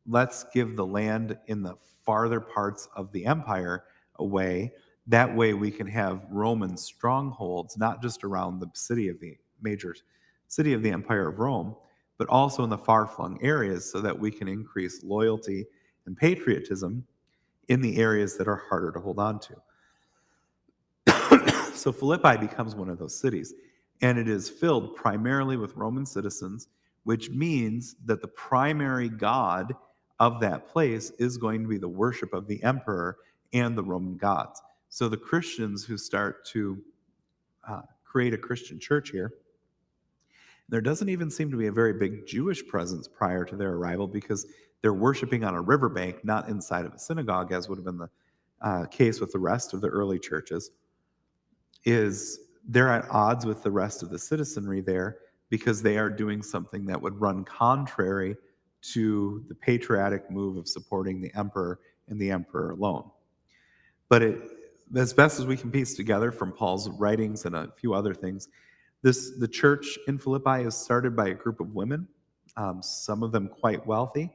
let's 0.08 0.46
give 0.54 0.76
the 0.76 0.86
land 0.86 1.38
in 1.48 1.64
the 1.64 1.76
farther 2.06 2.40
parts 2.40 2.88
of 2.96 3.12
the 3.12 3.26
empire 3.26 3.86
away. 4.18 4.72
That 5.08 5.36
way 5.36 5.54
we 5.54 5.72
can 5.72 5.88
have 5.88 6.26
Roman 6.30 6.78
strongholds, 6.78 7.78
not 7.78 8.02
just 8.02 8.24
around 8.24 8.60
the 8.60 8.70
city 8.74 9.08
of 9.10 9.20
the 9.20 9.38
major 9.62 9.96
city 10.48 10.74
of 10.74 10.84
the 10.84 10.92
Empire 10.92 11.28
of 11.28 11.40
Rome, 11.40 11.76
but 12.18 12.30
also 12.30 12.64
in 12.64 12.70
the 12.70 12.78
far 12.78 13.08
flung 13.08 13.40
areas 13.42 13.92
so 13.92 14.00
that 14.02 14.18
we 14.18 14.32
can 14.32 14.48
increase 14.48 15.04
loyalty 15.04 15.66
and 16.06 16.18
patriotism 16.18 17.06
in 17.68 17.82
the 17.82 17.98
areas 17.98 18.38
that 18.38 18.48
are 18.48 18.56
harder 18.70 18.92
to 18.92 19.00
hold 19.00 19.20
on 19.20 19.40
to. 19.40 19.56
so 21.74 21.92
Philippi 21.92 22.38
becomes 22.38 22.76
one 22.76 22.90
of 22.90 23.00
those 23.00 23.20
cities, 23.20 23.54
and 24.02 24.18
it 24.18 24.28
is 24.28 24.50
filled 24.50 24.96
primarily 24.96 25.58
with 25.58 25.76
Roman 25.76 26.06
citizens, 26.06 26.68
which 27.04 27.30
means 27.30 27.96
that 28.06 28.22
the 28.22 28.28
primary 28.28 29.10
god 29.10 29.74
of 30.20 30.40
that 30.40 30.68
place 30.68 31.12
is 31.20 31.38
going 31.38 31.62
to 31.62 31.68
be 31.68 31.78
the 31.78 31.88
worship 31.88 32.34
of 32.34 32.48
the 32.48 32.62
emperor 32.64 33.18
and 33.54 33.78
the 33.78 33.84
Roman 33.84 34.18
gods. 34.18 34.62
So 34.90 35.10
the 35.10 35.18
Christians 35.18 35.84
who 35.84 35.98
start 35.98 36.46
to 36.48 36.82
uh, 37.68 37.82
create 38.04 38.34
a 38.34 38.38
Christian 38.38 38.80
church 38.80 39.10
here, 39.10 39.34
there 40.70 40.82
doesn't 40.82 41.10
even 41.10 41.30
seem 41.30 41.52
to 41.52 41.58
be 41.58 41.68
a 41.68 41.72
very 41.72 41.94
big 41.94 42.26
Jewish 42.26 42.66
presence 42.66 43.08
prior 43.08 43.46
to 43.46 43.56
their 43.56 43.74
arrival 43.74 44.08
because 44.08 44.48
they're 44.86 44.94
worshiping 44.94 45.44
on 45.44 45.56
a 45.56 45.62
riverbank, 45.62 46.24
not 46.24 46.48
inside 46.48 46.86
of 46.86 46.94
a 46.94 47.00
synagogue, 47.00 47.52
as 47.52 47.68
would 47.68 47.80
have 47.80 47.86
been 47.86 47.98
the 47.98 48.10
uh, 48.62 48.86
case 48.86 49.20
with 49.20 49.32
the 49.32 49.40
rest 49.40 49.74
of 49.74 49.82
the 49.82 49.88
early 49.88 50.20
churches. 50.20 50.70
Is 51.86 52.42
they're 52.68 52.92
at 52.92 53.10
odds 53.10 53.48
with 53.48 53.64
the 53.64 53.72
rest 53.72 54.04
of 54.04 54.12
the 54.12 54.20
citizenry 54.20 54.82
there 54.82 55.18
because 55.50 55.82
they 55.82 55.98
are 55.98 56.12
doing 56.12 56.44
something 56.44 56.86
that 56.86 57.02
would 57.02 57.20
run 57.20 57.44
contrary 57.44 58.36
to 58.94 59.44
the 59.48 59.56
patriotic 59.56 60.30
move 60.30 60.56
of 60.56 60.68
supporting 60.68 61.20
the 61.20 61.32
emperor 61.34 61.80
and 62.08 62.22
the 62.22 62.30
emperor 62.30 62.70
alone. 62.70 63.10
But 64.08 64.22
it, 64.22 64.40
as 64.96 65.14
best 65.14 65.40
as 65.40 65.48
we 65.48 65.58
can 65.58 65.72
piece 65.72 65.96
together 65.96 66.32
from 66.32 66.52
Paul's 66.52 66.92
writings 66.92 67.46
and 67.46 67.56
a 67.56 67.72
few 67.76 67.96
other 67.96 68.14
things, 68.14 68.50
this 69.02 69.32
the 69.40 69.48
church 69.48 69.98
in 70.08 70.20
Philippi 70.20 70.62
is 70.62 70.78
started 70.78 71.16
by 71.16 71.30
a 71.30 71.34
group 71.34 71.60
of 71.60 71.74
women, 71.74 72.08
um, 72.56 72.84
some 72.84 73.24
of 73.24 73.32
them 73.32 73.48
quite 73.48 73.84
wealthy. 73.88 74.32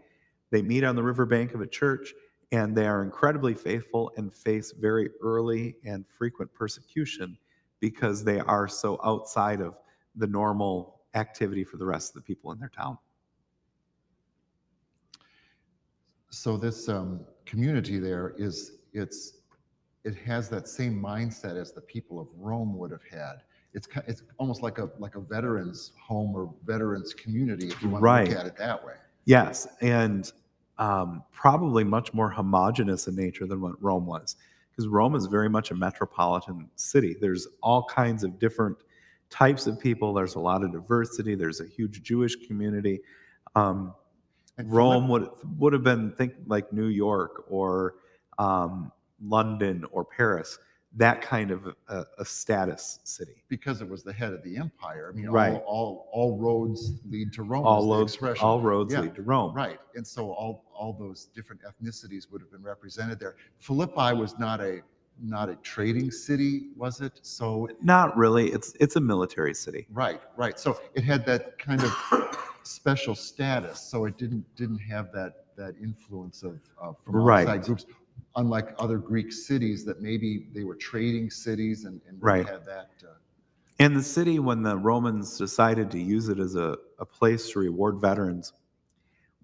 They 0.50 0.62
meet 0.62 0.85
on 0.85 0.97
the 0.97 1.02
riverbank 1.02 1.54
of 1.54 1.61
a 1.61 1.66
church, 1.66 2.12
and 2.52 2.76
they 2.76 2.87
are 2.87 3.02
incredibly 3.02 3.54
faithful 3.54 4.11
and 4.16 4.33
face 4.33 4.73
very 4.73 5.11
early 5.23 5.76
and 5.85 6.04
frequent 6.09 6.52
persecution 6.52 7.38
because 7.78 8.25
they 8.25 8.40
are 8.40 8.69
so 8.69 9.00
outside 9.04 9.61
of 9.61 9.76
the 10.16 10.26
normal 10.26 11.00
activity 11.14 11.64
for 11.64 11.76
the 11.76 11.87
rest 11.87 12.11
of 12.11 12.14
the 12.16 12.23
people 12.23 12.52
in 12.52 12.59
their 12.59 12.69
town. 12.69 12.99
So 16.30 16.57
this 16.57 16.88
um, 16.88 17.21
community 17.45 17.99
there 17.99 18.35
is 18.38 18.78
it's 18.92 19.35
it 20.04 20.14
has 20.16 20.49
that 20.49 20.66
same 20.69 21.00
mindset 21.00 21.61
as 21.61 21.73
the 21.73 21.80
people 21.80 22.19
of 22.21 22.28
Rome 22.37 22.76
would 22.78 22.90
have 22.90 23.02
had. 23.11 23.42
It's 23.75 23.88
it's 24.07 24.23
almost 24.38 24.62
like 24.62 24.78
a 24.78 24.90
like 24.99 25.14
a 25.16 25.21
veterans 25.21 25.92
home 26.00 26.35
or 26.35 26.52
veterans 26.64 27.14
community 27.14 27.69
if 27.69 27.83
you 27.83 27.88
want 27.90 28.02
Right. 28.02 28.25
to 28.26 28.30
look 28.33 28.40
at 28.40 28.47
it 28.47 28.57
that 28.57 28.85
way. 28.85 28.95
Yes, 29.26 29.66
and 29.80 30.30
um, 30.80 31.22
probably 31.30 31.84
much 31.84 32.12
more 32.12 32.30
homogenous 32.30 33.06
in 33.06 33.14
nature 33.14 33.46
than 33.46 33.60
what 33.60 33.80
Rome 33.82 34.06
was, 34.06 34.37
because 34.70 34.88
Rome 34.88 35.14
is 35.14 35.26
very 35.26 35.49
much 35.49 35.70
a 35.70 35.75
metropolitan 35.75 36.68
city. 36.75 37.14
There's 37.20 37.46
all 37.62 37.84
kinds 37.84 38.25
of 38.25 38.38
different 38.38 38.78
types 39.28 39.66
of 39.66 39.78
people. 39.78 40.14
There's 40.14 40.34
a 40.34 40.40
lot 40.40 40.64
of 40.64 40.72
diversity. 40.72 41.34
There's 41.34 41.60
a 41.60 41.66
huge 41.66 42.02
Jewish 42.02 42.34
community. 42.46 43.00
Um, 43.54 43.94
Rome 44.64 45.08
would 45.08 45.28
would 45.58 45.72
have 45.72 45.84
been 45.84 46.12
think 46.12 46.32
like 46.46 46.72
New 46.72 46.88
York 46.88 47.44
or 47.49 47.96
um, 48.38 48.90
London 49.22 49.84
or 49.92 50.04
Paris, 50.04 50.58
that 50.97 51.23
kind 51.23 51.50
of 51.52 51.75
a, 51.88 52.04
a 52.18 52.25
status 52.25 52.99
city. 53.04 53.44
because 53.49 53.80
it 53.80 53.88
was 53.88 54.02
the 54.02 54.12
head 54.12 54.32
of 54.32 54.42
the 54.42 54.56
empire. 54.56 55.12
I 55.12 55.16
mean, 55.16 55.28
Right. 55.30 55.52
all, 55.52 55.62
all 55.66 56.09
all 56.12 56.38
roads 56.38 56.94
lead 57.09 57.32
to 57.35 57.42
Rome. 57.44 57.62
is 57.62 57.66
All 57.66 57.82
the 57.88 57.94
roads, 57.99 58.12
expression. 58.14 58.44
all 58.44 58.61
roads 58.61 58.92
Yeah. 58.92 59.02
lead 59.02 59.14
to 59.14 59.23
Rome. 59.23 59.54
Right, 59.54 59.78
and 59.94 60.04
so 60.06 60.30
all 60.32 60.64
all 60.75 60.92
those 60.92 61.26
different 61.26 61.62
ethnicities 61.62 62.30
would 62.32 62.40
have 62.40 62.50
been 62.50 62.62
represented 62.62 63.20
there. 63.20 63.37
Philippi 63.59 64.14
was 64.14 64.38
not 64.38 64.61
a 64.61 64.82
not 65.23 65.49
a 65.50 65.56
trading 65.56 66.11
city, 66.11 66.70
was 66.76 67.00
it? 67.02 67.12
So 67.23 67.68
Not 67.82 68.16
really. 68.16 68.50
It's 68.52 68.73
it's 68.80 68.97
a 68.97 69.00
military 69.00 69.54
city. 69.54 69.87
right, 69.92 70.20
right. 70.37 70.59
So 70.59 70.80
it 70.94 71.04
had 71.04 71.25
that 71.26 71.59
kind 71.59 71.82
of 71.85 71.92
special 72.64 73.14
status. 73.14 73.78
So 73.80 74.06
it 74.06 74.16
didn't 74.18 74.44
didn't 74.56 74.78
have 74.78 75.12
that 75.12 75.44
that 75.56 75.75
influence 75.80 76.42
of 76.42 76.59
uh, 76.82 76.92
from 77.04 77.16
Right. 77.16 77.47
outside 77.47 77.64
groups, 77.66 77.85
unlike 78.37 78.75
other 78.78 78.99
Greek 78.99 79.32
cities 79.32 79.84
that 79.84 80.00
maybe 80.00 80.49
they 80.52 80.64
were 80.64 80.76
trading 80.76 81.30
cities 81.30 81.84
and, 81.84 82.00
and 82.08 82.22
Right. 82.22 82.46
had 82.46 82.64
that. 82.66 82.90
Uh, 83.02 83.14
And 83.78 83.96
the 83.96 84.02
city, 84.02 84.38
when 84.38 84.62
the 84.62 84.76
Romans 84.76 85.37
decided 85.38 85.90
to 85.92 85.99
use 85.99 86.28
it 86.28 86.38
as 86.38 86.54
a, 86.54 86.76
a 86.99 87.06
place 87.06 87.50
to 87.50 87.58
reward 87.58 88.00
veterans, 88.00 88.52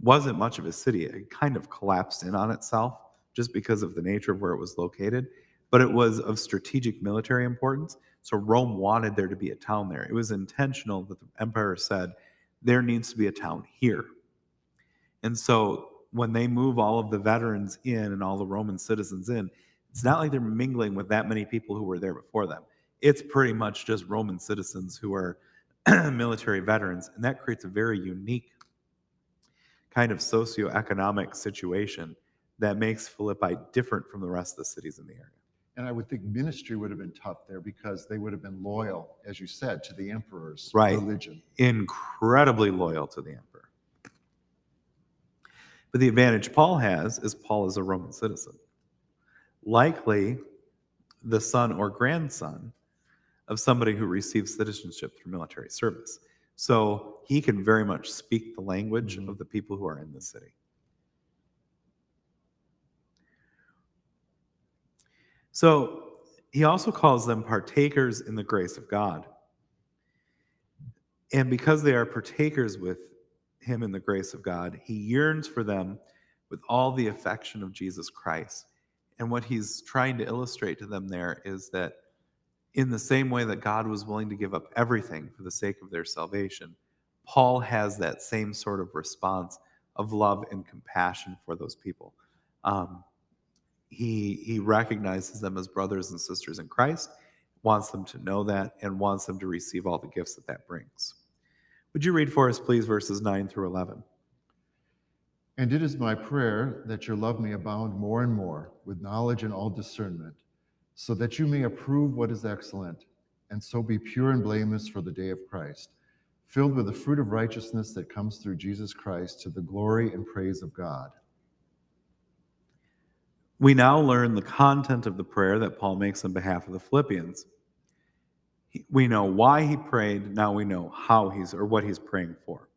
wasn't 0.01 0.39
much 0.39 0.59
of 0.59 0.67
a 0.67 0.73
city. 0.73 1.07
It 1.07 1.31
kind 1.31 1.57
of 1.57 1.71
collapsed 1.71 2.23
in 2.23 2.35
on 2.35 2.51
itself 2.51 2.99
just 3.35 3.53
because 3.53 3.83
of 3.83 3.95
the 3.95 4.03
nature 4.03 4.33
of 4.33 4.41
where 4.41 4.53
it 4.53 4.59
was 4.59 4.77
located. 4.79 5.29
But 5.71 5.81
it 5.81 5.91
was 5.91 6.21
of 6.21 6.39
strategic 6.39 7.03
military 7.03 7.45
importance. 7.45 7.97
So 8.23 8.37
Rome 8.37 8.77
wanted 8.77 9.17
there 9.17 9.27
to 9.29 9.37
be 9.37 9.51
a 9.51 9.55
town 9.57 9.89
there. 9.89 10.03
It 10.05 10.13
was 10.13 10.31
intentional 10.31 11.03
that 11.05 11.19
the 11.19 11.27
emperor 11.41 11.77
said, 11.77 12.13
there 12.63 12.83
needs 12.83 13.11
to 13.11 13.17
be 13.17 13.27
a 13.27 13.33
town 13.33 13.65
here. 13.81 14.05
And 15.23 15.37
so 15.37 15.89
when 16.17 16.33
they 16.33 16.49
move 16.49 16.79
all 16.79 16.99
of 16.99 17.11
the 17.11 17.19
veterans 17.19 17.79
in 17.85 18.13
and 18.13 18.23
all 18.23 18.37
the 18.37 18.47
Roman 18.47 18.79
citizens 18.79 19.29
in, 19.29 19.51
it's 19.91 20.05
not 20.05 20.19
like 20.19 20.31
they're 20.31 20.41
mingling 20.41 20.95
with 20.95 21.09
that 21.11 21.29
many 21.29 21.45
people 21.45 21.77
who 21.77 21.83
were 21.85 21.99
there 21.99 22.15
before 22.15 22.47
them 22.47 22.63
it's 23.03 23.23
pretty 23.23 23.53
much 23.53 23.85
just 23.85 24.07
Roman 24.07 24.39
citizens 24.39 24.97
who 24.97 25.15
are 25.15 25.39
military 26.13 26.61
veterans, 26.61 27.11
and 27.15 27.23
that 27.23 27.43
creates 27.43 27.65
a 27.65 27.69
very 27.69 27.99
unique 27.99 28.51
kind 29.91 30.11
of 30.11 30.19
socioeconomic 30.19 31.37
situation 31.37 32.17
that 32.59 32.79
makes 32.79 33.07
Philippi 33.07 33.57
different 33.73 34.09
from 34.11 34.21
the 34.23 34.29
rest 34.29 34.55
of 34.55 34.59
the 34.59 34.65
cities 34.65 34.99
in 34.99 35.07
the 35.07 35.13
area. 35.13 35.27
and 35.77 35.87
I 35.87 35.93
would 35.93 36.09
think 36.09 36.23
ministry 36.23 36.75
would 36.75 36.91
have 36.91 36.99
been 36.99 37.13
tough 37.13 37.47
there 37.47 37.61
because 37.61 38.07
they 38.07 38.17
would 38.17 38.33
have 38.33 38.43
been 38.43 38.63
loyal, 38.63 39.19
as 39.27 39.39
you 39.39 39.47
said, 39.47 39.83
to 39.85 39.95
the 39.95 40.11
emperor's 40.11 40.71
Right. 40.75 40.99
religion. 40.99 41.43
Incredibly 41.59 42.71
loyal 42.71 43.07
to 43.09 43.21
the 43.21 43.33
emperor. 43.33 43.46
But 45.97 46.01
the 46.01 46.09
advantage 46.09 46.53
Paul 46.53 46.77
has 46.77 47.19
is 47.21 47.35
Paul 47.35 47.65
is 47.65 47.79
a 47.79 47.83
Roman 47.83 48.13
citizen. 48.13 48.53
Likely 49.65 50.37
the 51.23 51.41
son 51.41 51.73
or 51.73 51.89
grandson 51.89 52.75
of 53.49 53.59
somebody 53.59 53.97
who 53.97 54.05
received 54.05 54.47
citizenship 54.47 55.17
through 55.17 55.33
military 55.33 55.71
service. 55.71 56.19
So 56.55 57.21
he 57.27 57.41
can 57.41 57.65
very 57.65 57.83
much 57.83 58.11
speak 58.11 58.55
the 58.55 58.61
language 58.61 59.17
Mhm. 59.17 59.27
of 59.27 59.39
the 59.39 59.47
people 59.47 59.79
who 59.79 59.87
are 59.87 59.99
in 59.99 60.13
the 60.13 60.21
city. 60.21 60.53
So 65.51 66.21
he 66.51 66.65
also 66.65 66.93
calls 66.93 67.25
them 67.25 67.43
partakers 67.43 68.21
in 68.21 68.35
the 68.35 68.45
grace 68.45 68.77
of 68.77 68.87
God. 68.87 69.27
And 71.33 71.49
because 71.49 71.83
they 71.83 71.95
are 71.95 72.05
partakers 72.05 72.77
with 72.77 73.16
him 73.67 73.83
in 73.83 73.93
the 73.93 74.01
grace 74.01 74.33
of 74.33 74.43
God, 74.43 74.81
he 74.83 74.95
yearns 74.95 75.47
for 75.47 75.63
them 75.65 75.99
with 76.51 76.61
all 76.69 76.93
the 76.93 77.09
affection 77.09 77.63
of 77.63 77.73
Jesus 77.73 78.09
Christ. 78.09 78.67
And 79.19 79.31
what 79.31 79.45
he's 79.45 79.83
trying 79.83 80.17
to 80.19 80.25
illustrate 80.25 80.79
to 80.79 80.87
them 80.87 81.09
there 81.09 81.43
is 81.45 81.71
that 81.71 81.95
in 82.75 82.91
the 82.91 82.99
same 82.99 83.29
way 83.29 83.45
that 83.45 83.61
God 83.61 83.87
was 83.87 84.05
willing 84.05 84.29
to 84.29 84.37
give 84.37 84.55
up 84.55 84.73
everything 84.77 85.31
for 85.37 85.43
the 85.43 85.51
sake 85.51 85.77
of 85.83 85.91
their 85.91 86.05
salvation, 86.05 86.77
Paul 87.27 87.59
has 87.61 87.99
that 87.99 88.23
same 88.23 88.55
sort 88.55 88.81
of 88.81 88.95
response 88.95 89.59
of 89.97 90.13
love 90.13 90.45
and 90.51 90.67
compassion 90.67 91.37
for 91.45 91.57
those 91.57 91.75
people. 91.75 92.15
Um, 92.63 93.03
he 93.89 94.43
he 94.45 94.59
recognizes 94.59 95.41
them 95.41 95.57
as 95.57 95.69
brothers 95.69 96.11
and 96.11 96.21
sisters 96.21 96.59
in 96.59 96.69
Christ, 96.69 97.11
wants 97.63 97.91
them 97.91 98.05
to 98.07 98.23
know 98.23 98.45
that, 98.45 98.75
and 98.83 99.01
wants 99.01 99.27
them 99.27 99.39
to 99.39 99.47
receive 99.47 99.87
all 99.87 99.99
the 99.99 100.09
gifts 100.09 100.35
that 100.35 100.47
that 100.47 100.69
brings. 100.69 101.15
Would 101.97 102.05
you 102.05 102.13
read 102.13 102.31
for 102.31 102.47
us, 102.47 102.61
please, 102.61 102.85
verses 102.85 103.23
9 103.23 103.49
through 103.49 103.69
11? 103.69 104.03
And 105.57 105.73
it 105.73 105.81
is 105.81 105.97
my 105.97 106.15
prayer 106.15 106.83
that 106.85 107.09
your 107.09 107.17
love 107.17 107.41
may 107.41 107.53
abound 107.53 107.99
more 107.99 108.23
and 108.23 108.31
more 108.31 108.71
with 108.85 109.01
knowledge 109.01 109.45
and 109.45 109.51
all 109.51 109.71
discernment, 109.71 110.35
so 110.95 111.15
that 111.15 111.39
you 111.39 111.47
may 111.47 111.63
approve 111.63 112.15
what 112.15 112.31
is 112.31 112.45
excellent, 112.45 113.07
and 113.49 113.65
so 113.65 113.83
be 113.83 113.99
pure 113.99 114.33
and 114.33 114.45
blameless 114.45 114.87
for 114.87 115.01
the 115.01 115.11
day 115.11 115.31
of 115.31 115.39
Christ, 115.49 115.93
filled 116.45 116.75
with 116.75 116.85
the 116.85 116.93
fruit 116.93 117.19
of 117.19 117.33
righteousness 117.33 117.95
that 117.95 118.13
comes 118.13 118.37
through 118.37 118.57
Jesus 118.57 118.93
Christ 118.93 119.41
to 119.41 119.49
the 119.49 119.63
glory 119.63 120.13
and 120.13 120.27
praise 120.27 120.61
of 120.61 120.75
God. 120.75 121.13
We 123.59 123.73
now 123.73 123.99
learn 123.99 124.35
the 124.35 124.43
content 124.43 125.07
of 125.07 125.17
the 125.17 125.25
prayer 125.25 125.59
that 125.61 125.79
Paul 125.79 125.97
makes 125.97 126.27
on 126.27 126.35
behalf 126.35 126.67
of 126.67 126.75
the 126.75 126.79
Philippians. 126.79 127.47
We 128.91 129.09
know 129.09 129.25
why 129.25 129.63
he 129.63 129.77
prayed, 129.77 130.35
now 130.35 130.53
we 130.53 130.65
know 130.65 130.93
how 130.95 131.29
he's 131.29 131.55
or 131.55 131.65
what 131.67 131.85
he's 131.85 131.99
praying 131.99 132.37
for. 132.45 132.69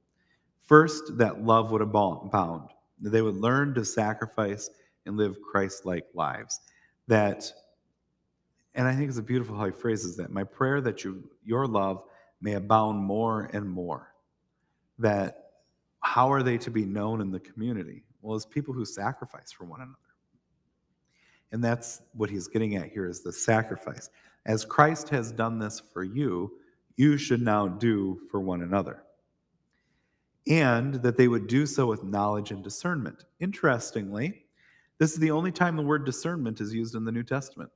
First, 0.65 1.17
that 1.17 1.43
love 1.43 1.71
would 1.71 1.81
abound. 1.81 2.69
that 3.01 3.09
They 3.09 3.21
would 3.21 3.37
learn 3.37 3.73
to 3.73 3.83
sacrifice 3.83 4.69
and 5.05 5.17
live 5.17 5.37
Christ 5.41 5.85
like 5.85 6.05
lives. 6.13 6.59
That, 7.07 7.51
and 8.75 8.87
I 8.87 8.95
think 8.95 9.09
it's 9.09 9.17
a 9.17 9.23
beautiful 9.23 9.57
how 9.57 9.65
he 9.65 9.71
phrases 9.71 10.15
that. 10.17 10.31
My 10.31 10.43
prayer 10.43 10.79
that 10.81 11.03
you, 11.03 11.27
your 11.43 11.65
love 11.65 12.03
may 12.41 12.53
abound 12.53 12.99
more 12.99 13.49
and 13.53 13.67
more. 13.67 14.13
That, 14.99 15.51
how 16.01 16.31
are 16.31 16.43
they 16.43 16.57
to 16.59 16.71
be 16.71 16.85
known 16.85 17.19
in 17.21 17.31
the 17.31 17.39
community? 17.39 18.03
Well, 18.21 18.35
as 18.35 18.45
people 18.45 18.73
who 18.73 18.85
sacrifice 18.85 19.51
for 19.51 19.65
one 19.65 19.81
another. 19.81 19.95
And 21.51 21.63
that's 21.63 22.01
what 22.13 22.29
he's 22.29 22.47
getting 22.47 22.75
at 22.75 22.89
here 22.89 23.07
is 23.07 23.21
the 23.21 23.33
sacrifice. 23.33 24.09
As 24.46 24.65
Christ 24.65 25.10
has 25.10 25.31
done 25.31 25.60
this 25.60 25.81
for 25.93 26.03
you, 26.03 26.51
you 26.96 27.17
should 27.17 27.41
now 27.41 27.67
do 27.67 28.19
for 28.29 28.39
one 28.39 28.62
another 28.62 29.03
and 30.50 30.96
that 30.96 31.15
they 31.15 31.27
would 31.27 31.48
do 31.48 31.65
so 31.65 31.86
with 31.86 32.03
knowledge 32.03 32.51
and 32.51 32.63
discernment. 32.63 33.25
Interestingly, 33.39 34.46
this 34.98 35.13
is 35.13 35.19
the 35.19 35.31
only 35.31 35.51
time 35.51 35.75
the 35.75 35.84
word 35.84 36.05
discernment 36.05 36.60
is 36.60 36.74
used 36.74 36.96
in 36.96 37.05
the 37.05 37.12
New 37.12 37.24
Testament. 37.24 37.69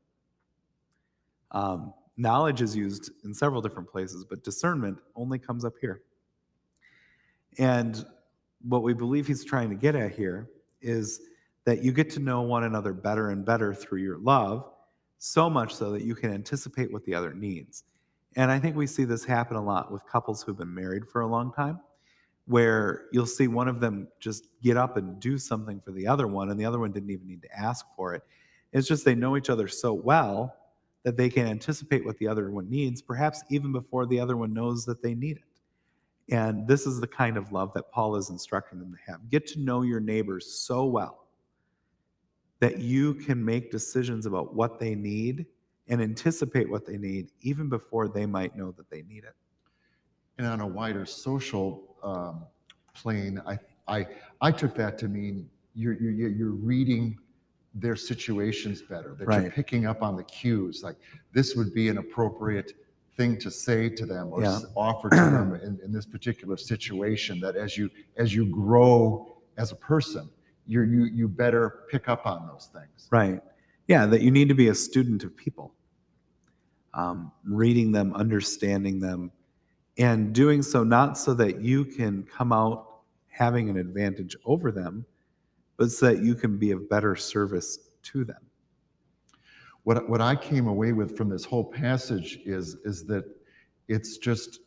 Um, 1.51 1.93
knowledge 2.17 2.61
is 2.61 2.75
used 2.75 3.11
in 3.23 3.33
several 3.33 3.61
different 3.61 3.89
places, 3.89 4.25
but 4.27 4.43
discernment 4.43 4.97
only 5.15 5.37
comes 5.37 5.63
up 5.63 5.73
here. 5.79 6.01
And 7.59 8.03
what 8.67 8.81
we 8.81 8.93
believe 8.93 9.27
he's 9.27 9.45
trying 9.45 9.69
to 9.69 9.75
get 9.75 9.95
at 9.95 10.13
here 10.13 10.49
is 10.81 11.21
that 11.65 11.83
you 11.83 11.91
get 11.91 12.09
to 12.11 12.19
know 12.19 12.41
one 12.41 12.63
another 12.63 12.91
better 12.91 13.29
and 13.29 13.45
better 13.45 13.73
through 13.73 14.01
your 14.01 14.17
love, 14.17 14.72
so 15.23 15.49
much 15.49 15.73
so 15.73 15.89
that 15.89 16.03
you 16.03 16.15
can 16.15 16.33
anticipate 16.33 16.91
what 16.91 17.05
the 17.05 17.15
other 17.15 17.33
needs. 17.33 17.85
And 18.35 18.51
I 18.51 18.59
think 18.59 18.75
we 18.75 18.85
see 18.85 19.05
this 19.05 19.23
happen 19.23 19.55
a 19.55 19.63
lot 19.63 19.89
with 19.89 20.05
couples 20.05 20.43
who've 20.43 20.57
been 20.57 20.73
married 20.73 21.07
for 21.07 21.21
a 21.21 21.27
long 21.27 21.53
time 21.53 21.79
where 22.45 23.05
you'll 23.13 23.25
see 23.25 23.47
one 23.47 23.69
of 23.69 23.79
them 23.79 24.09
just 24.19 24.49
get 24.61 24.75
up 24.75 24.97
and 24.97 25.21
do 25.21 25.37
something 25.37 25.79
for 25.79 25.91
the 25.93 26.05
other 26.05 26.27
one, 26.27 26.49
and 26.49 26.59
the 26.59 26.65
other 26.65 26.77
one 26.77 26.91
didn't 26.91 27.09
even 27.09 27.25
need 27.25 27.41
to 27.41 27.57
ask 27.57 27.85
for 27.95 28.13
it. 28.13 28.21
It's 28.73 28.85
just 28.85 29.05
they 29.05 29.15
know 29.15 29.37
each 29.37 29.49
other 29.49 29.69
so 29.69 29.93
well 29.93 30.53
that 31.03 31.15
they 31.15 31.29
can 31.29 31.47
anticipate 31.47 32.03
what 32.03 32.17
the 32.17 32.27
other 32.27 32.51
one 32.51 32.69
needs, 32.69 33.01
perhaps 33.01 33.43
even 33.49 33.71
before 33.71 34.05
the 34.05 34.19
other 34.19 34.35
one 34.35 34.53
knows 34.53 34.83
that 34.85 35.01
they 35.01 35.15
need 35.15 35.37
it. 35.37 36.33
And 36.33 36.67
this 36.67 36.85
is 36.85 36.99
the 36.99 37.07
kind 37.07 37.37
of 37.37 37.53
love 37.53 37.73
that 37.75 37.89
Paul 37.91 38.17
is 38.17 38.29
instructing 38.29 38.79
them 38.79 38.91
to 38.91 39.11
have. 39.11 39.29
Get 39.29 39.47
to 39.47 39.59
know 39.61 39.83
your 39.83 40.01
neighbors 40.01 40.53
so 40.53 40.83
well 40.83 41.22
that 42.63 42.79
you 42.79 43.13
can 43.13 43.43
make 43.43 43.69
decisions 43.71 44.25
about 44.25 44.55
what 44.55 44.79
they 44.79 44.95
need 44.95 45.45
and 45.89 46.01
anticipate 46.01 46.69
what 46.69 46.85
they 46.85 46.97
need 46.97 47.29
even 47.41 47.67
before 47.67 48.07
they 48.07 48.25
might 48.25 48.55
know 48.55 48.71
that 48.71 48.89
they 48.89 49.01
need 49.01 49.25
it. 49.25 49.35
And 50.37 50.47
on 50.47 50.61
a 50.61 50.67
wider 50.67 51.05
social 51.05 51.97
um, 52.03 52.45
plane, 52.93 53.41
I, 53.45 53.59
I, 53.85 54.07
I 54.39 54.49
took 54.49 54.75
that 54.75 54.97
to 54.99 55.09
mean 55.09 55.49
you're, 55.75 55.95
you're, 56.01 56.29
you're 56.29 56.51
reading 56.51 57.17
their 57.75 57.97
situations 57.97 58.81
better, 58.81 59.13
that 59.19 59.27
you're 59.41 59.51
picking 59.51 59.85
up 59.85 60.01
on 60.01 60.15
the 60.15 60.23
cues. 60.23 60.83
Like 60.83 60.95
this 61.33 61.55
would 61.57 61.73
be 61.73 61.89
an 61.89 61.97
appropriate 61.97 62.71
thing 63.17 63.37
to 63.39 63.51
say 63.51 63.89
to 63.89 64.05
them 64.05 64.29
or 64.31 64.41
Yeah. 64.41 64.59
offer 64.77 65.09
to 65.09 65.15
them 65.15 65.55
in, 65.55 65.81
in 65.83 65.91
this 65.91 66.05
particular 66.05 66.55
situation. 66.55 67.41
That 67.41 67.57
as 67.57 67.77
you 67.77 67.89
as 68.15 68.33
you 68.33 68.45
grow 68.45 69.35
as 69.57 69.73
a 69.73 69.75
person, 69.75 70.29
you're, 70.67 70.85
you 70.85 71.05
you 71.05 71.27
better 71.27 71.85
pick 71.89 72.09
up 72.09 72.25
on 72.25 72.47
those 72.47 72.69
things. 72.73 73.07
Right. 73.11 73.41
Yeah, 73.87 74.05
that 74.05 74.21
you 74.21 74.31
need 74.31 74.47
to 74.49 74.55
be 74.55 74.69
a 74.69 74.75
student 74.75 75.23
of 75.23 75.35
people, 75.35 75.73
um, 76.93 77.31
reading 77.43 77.91
them, 77.91 78.13
understanding 78.13 78.99
them, 78.99 79.31
and 79.97 80.33
doing 80.33 80.61
so 80.61 80.83
not 80.83 81.17
so 81.17 81.33
that 81.33 81.61
you 81.61 81.85
can 81.85 82.23
come 82.23 82.53
out 82.53 82.87
having 83.27 83.69
an 83.69 83.77
advantage 83.77 84.37
over 84.45 84.71
them, 84.71 85.05
but 85.77 85.91
so 85.91 86.05
that 86.07 86.23
you 86.23 86.35
can 86.35 86.57
be 86.57 86.71
of 86.71 86.89
better 86.89 87.15
service 87.15 87.79
to 88.03 88.23
them. 88.23 88.41
What, 89.83 90.07
what 90.07 90.21
I 90.21 90.35
came 90.35 90.67
away 90.67 90.93
with 90.93 91.17
from 91.17 91.29
this 91.29 91.43
whole 91.43 91.65
passage 91.65 92.39
is, 92.45 92.75
is 92.85 93.05
that 93.07 93.25
it's 93.87 94.17
just 94.17 94.59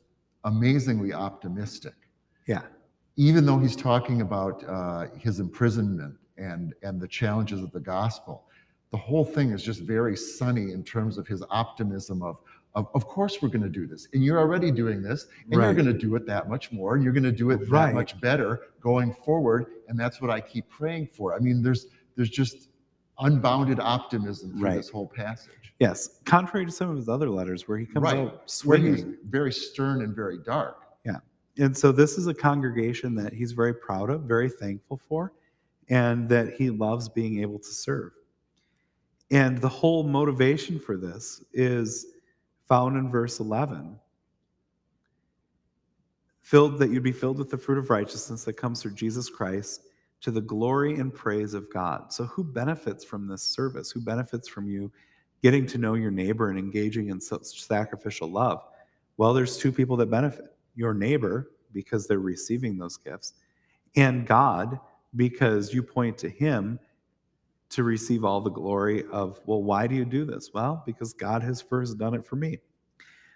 amazingly 0.45 1.13
optimistic. 1.13 1.95
Yeah. 2.47 2.63
Even 3.17 3.47
though 3.47 3.59
he's 3.59 3.77
talking 3.77 4.21
about 4.21 4.63
uh, 4.69 5.07
his 5.17 5.41
imprisonment 5.41 6.15
and, 6.37 6.75
and 6.83 7.01
the 7.01 7.09
challenges 7.09 7.63
of 7.63 7.73
the 7.73 7.81
gospel, 7.81 8.45
the 8.91 8.97
whole 8.97 9.25
thing 9.25 9.51
is 9.51 9.63
just 9.63 9.81
very 9.81 10.17
sunny 10.17 10.73
in 10.73 10.85
terms 10.85 11.17
of 11.19 11.27
his 11.27 11.43
optimism 11.51 12.23
of, 12.23 12.41
of, 12.75 12.89
of 12.95 13.07
course 13.07 13.41
we're 13.41 13.49
going 13.49 13.63
to 13.63 13.71
do 13.71 13.87
this. 13.87 14.09
And 14.13 14.23
you're 14.23 14.39
already 14.39 14.71
doing 14.71 15.03
this, 15.03 15.29
and 15.51 15.55
you're 15.55 15.73
going 15.75 15.87
to 15.87 15.95
do 15.95 16.15
it 16.17 16.27
that 16.27 16.49
much 16.51 16.73
more, 16.73 16.99
you're 16.99 17.13
going 17.15 17.23
to 17.25 17.33
do 17.33 17.51
it 17.51 17.61
that 17.61 17.71
Right. 17.71 17.95
much 17.95 18.21
better 18.21 18.61
going 18.81 19.15
forward. 19.15 19.67
And 19.89 19.99
that's 19.99 20.21
what 20.21 20.31
I 20.31 20.41
keep 20.41 20.69
praying 20.69 21.09
for. 21.09 21.35
I 21.35 21.39
mean, 21.39 21.63
there's, 21.63 21.87
there's 22.17 22.29
just 22.31 22.69
unbounded 23.19 23.81
optimism 23.81 24.53
through 24.53 24.61
Right. 24.63 24.77
this 24.77 24.91
whole 24.91 25.07
passage. 25.09 25.73
Yes. 25.81 26.21
Contrary 26.27 26.67
to 26.67 26.73
some 26.73 26.91
of 26.91 26.97
his 26.97 27.09
other 27.09 27.31
letters 27.31 27.67
where 27.67 27.79
he 27.79 27.87
comes 27.87 28.05
Right. 28.05 28.19
out 28.19 28.53
Where 28.65 28.79
he's 28.79 29.05
very 29.31 29.53
stern 29.53 30.03
and 30.03 30.15
very 30.15 30.37
dark. 30.39 30.83
And 31.59 31.77
so 31.77 31.91
this 31.91 32.19
is 32.19 32.27
a 32.27 32.35
congregation 32.35 33.15
that 33.17 33.33
he's 33.33 33.53
very 33.53 33.75
proud 33.75 34.11
of, 34.11 34.23
very 34.23 34.51
thankful 34.51 35.01
for, 35.09 35.33
and 35.89 36.29
that 36.29 36.55
he 36.55 36.71
loves 36.71 37.09
being 37.09 37.41
able 37.41 37.59
to 37.59 37.71
serve. 37.71 38.13
And 39.31 39.59
the 39.59 39.69
whole 39.69 40.05
motivation 40.05 40.79
for 40.79 40.97
this 40.97 41.43
is 41.53 42.07
found 42.69 42.97
in 42.97 43.09
verse 43.11 43.41
11. 43.41 43.99
Filled 46.43 46.79
that 46.79 46.91
you'd 46.91 47.03
be 47.03 47.13
filled 47.13 47.39
with 47.39 47.51
the 47.51 47.59
fruit 47.59 47.79
of 47.79 47.91
righteousness 47.91 48.45
that 48.45 48.55
comes 48.55 48.83
through 48.83 48.95
Jesus 48.95 49.29
Christ 49.29 49.83
to 50.21 50.31
the 50.31 50.41
glory 50.41 50.99
and 50.99 51.13
praise 51.13 51.55
of 51.55 51.73
God. 51.73 52.13
So 52.13 52.25
who 52.25 52.45
benefits 52.45 53.05
from 53.05 53.27
this 53.27 53.43
service? 53.43 53.91
Who 53.91 54.01
benefits 54.01 54.49
from 54.49 54.69
you 54.69 54.93
getting 55.43 55.67
to 55.67 55.79
know 55.79 55.95
your 55.95 56.11
neighbor 56.11 56.51
and 56.51 56.59
engaging 56.59 57.09
in 57.09 57.21
such 57.21 57.65
sacrificial 57.65 58.29
love? 58.29 58.63
Well, 59.17 59.35
there's 59.35 59.57
two 59.57 59.73
people 59.73 59.97
that 59.97 60.11
benefit 60.11 60.56
your 60.77 60.95
neighbor, 60.95 61.51
because 61.73 62.07
they're 62.07 62.21
receiving 62.21 62.79
those 62.79 62.97
gifts, 62.97 63.35
and 63.97 64.27
God, 64.27 64.79
because 65.17 65.75
you 65.75 65.83
point 65.83 66.17
to 66.19 66.29
Him 66.29 66.79
to 67.71 67.83
receive 67.83 68.25
all 68.25 68.41
the 68.41 68.51
glory 68.51 69.05
of, 69.11 69.41
well, 69.47 69.63
why 69.63 69.87
do 69.87 69.95
you 69.95 70.05
do 70.05 70.25
this? 70.25 70.51
Well, 70.55 70.83
because 70.87 71.13
God 71.13 71.43
has 71.43 71.61
first 71.61 71.99
done 71.99 72.15
it 72.15 72.25
for 72.25 72.37
me. 72.37 72.59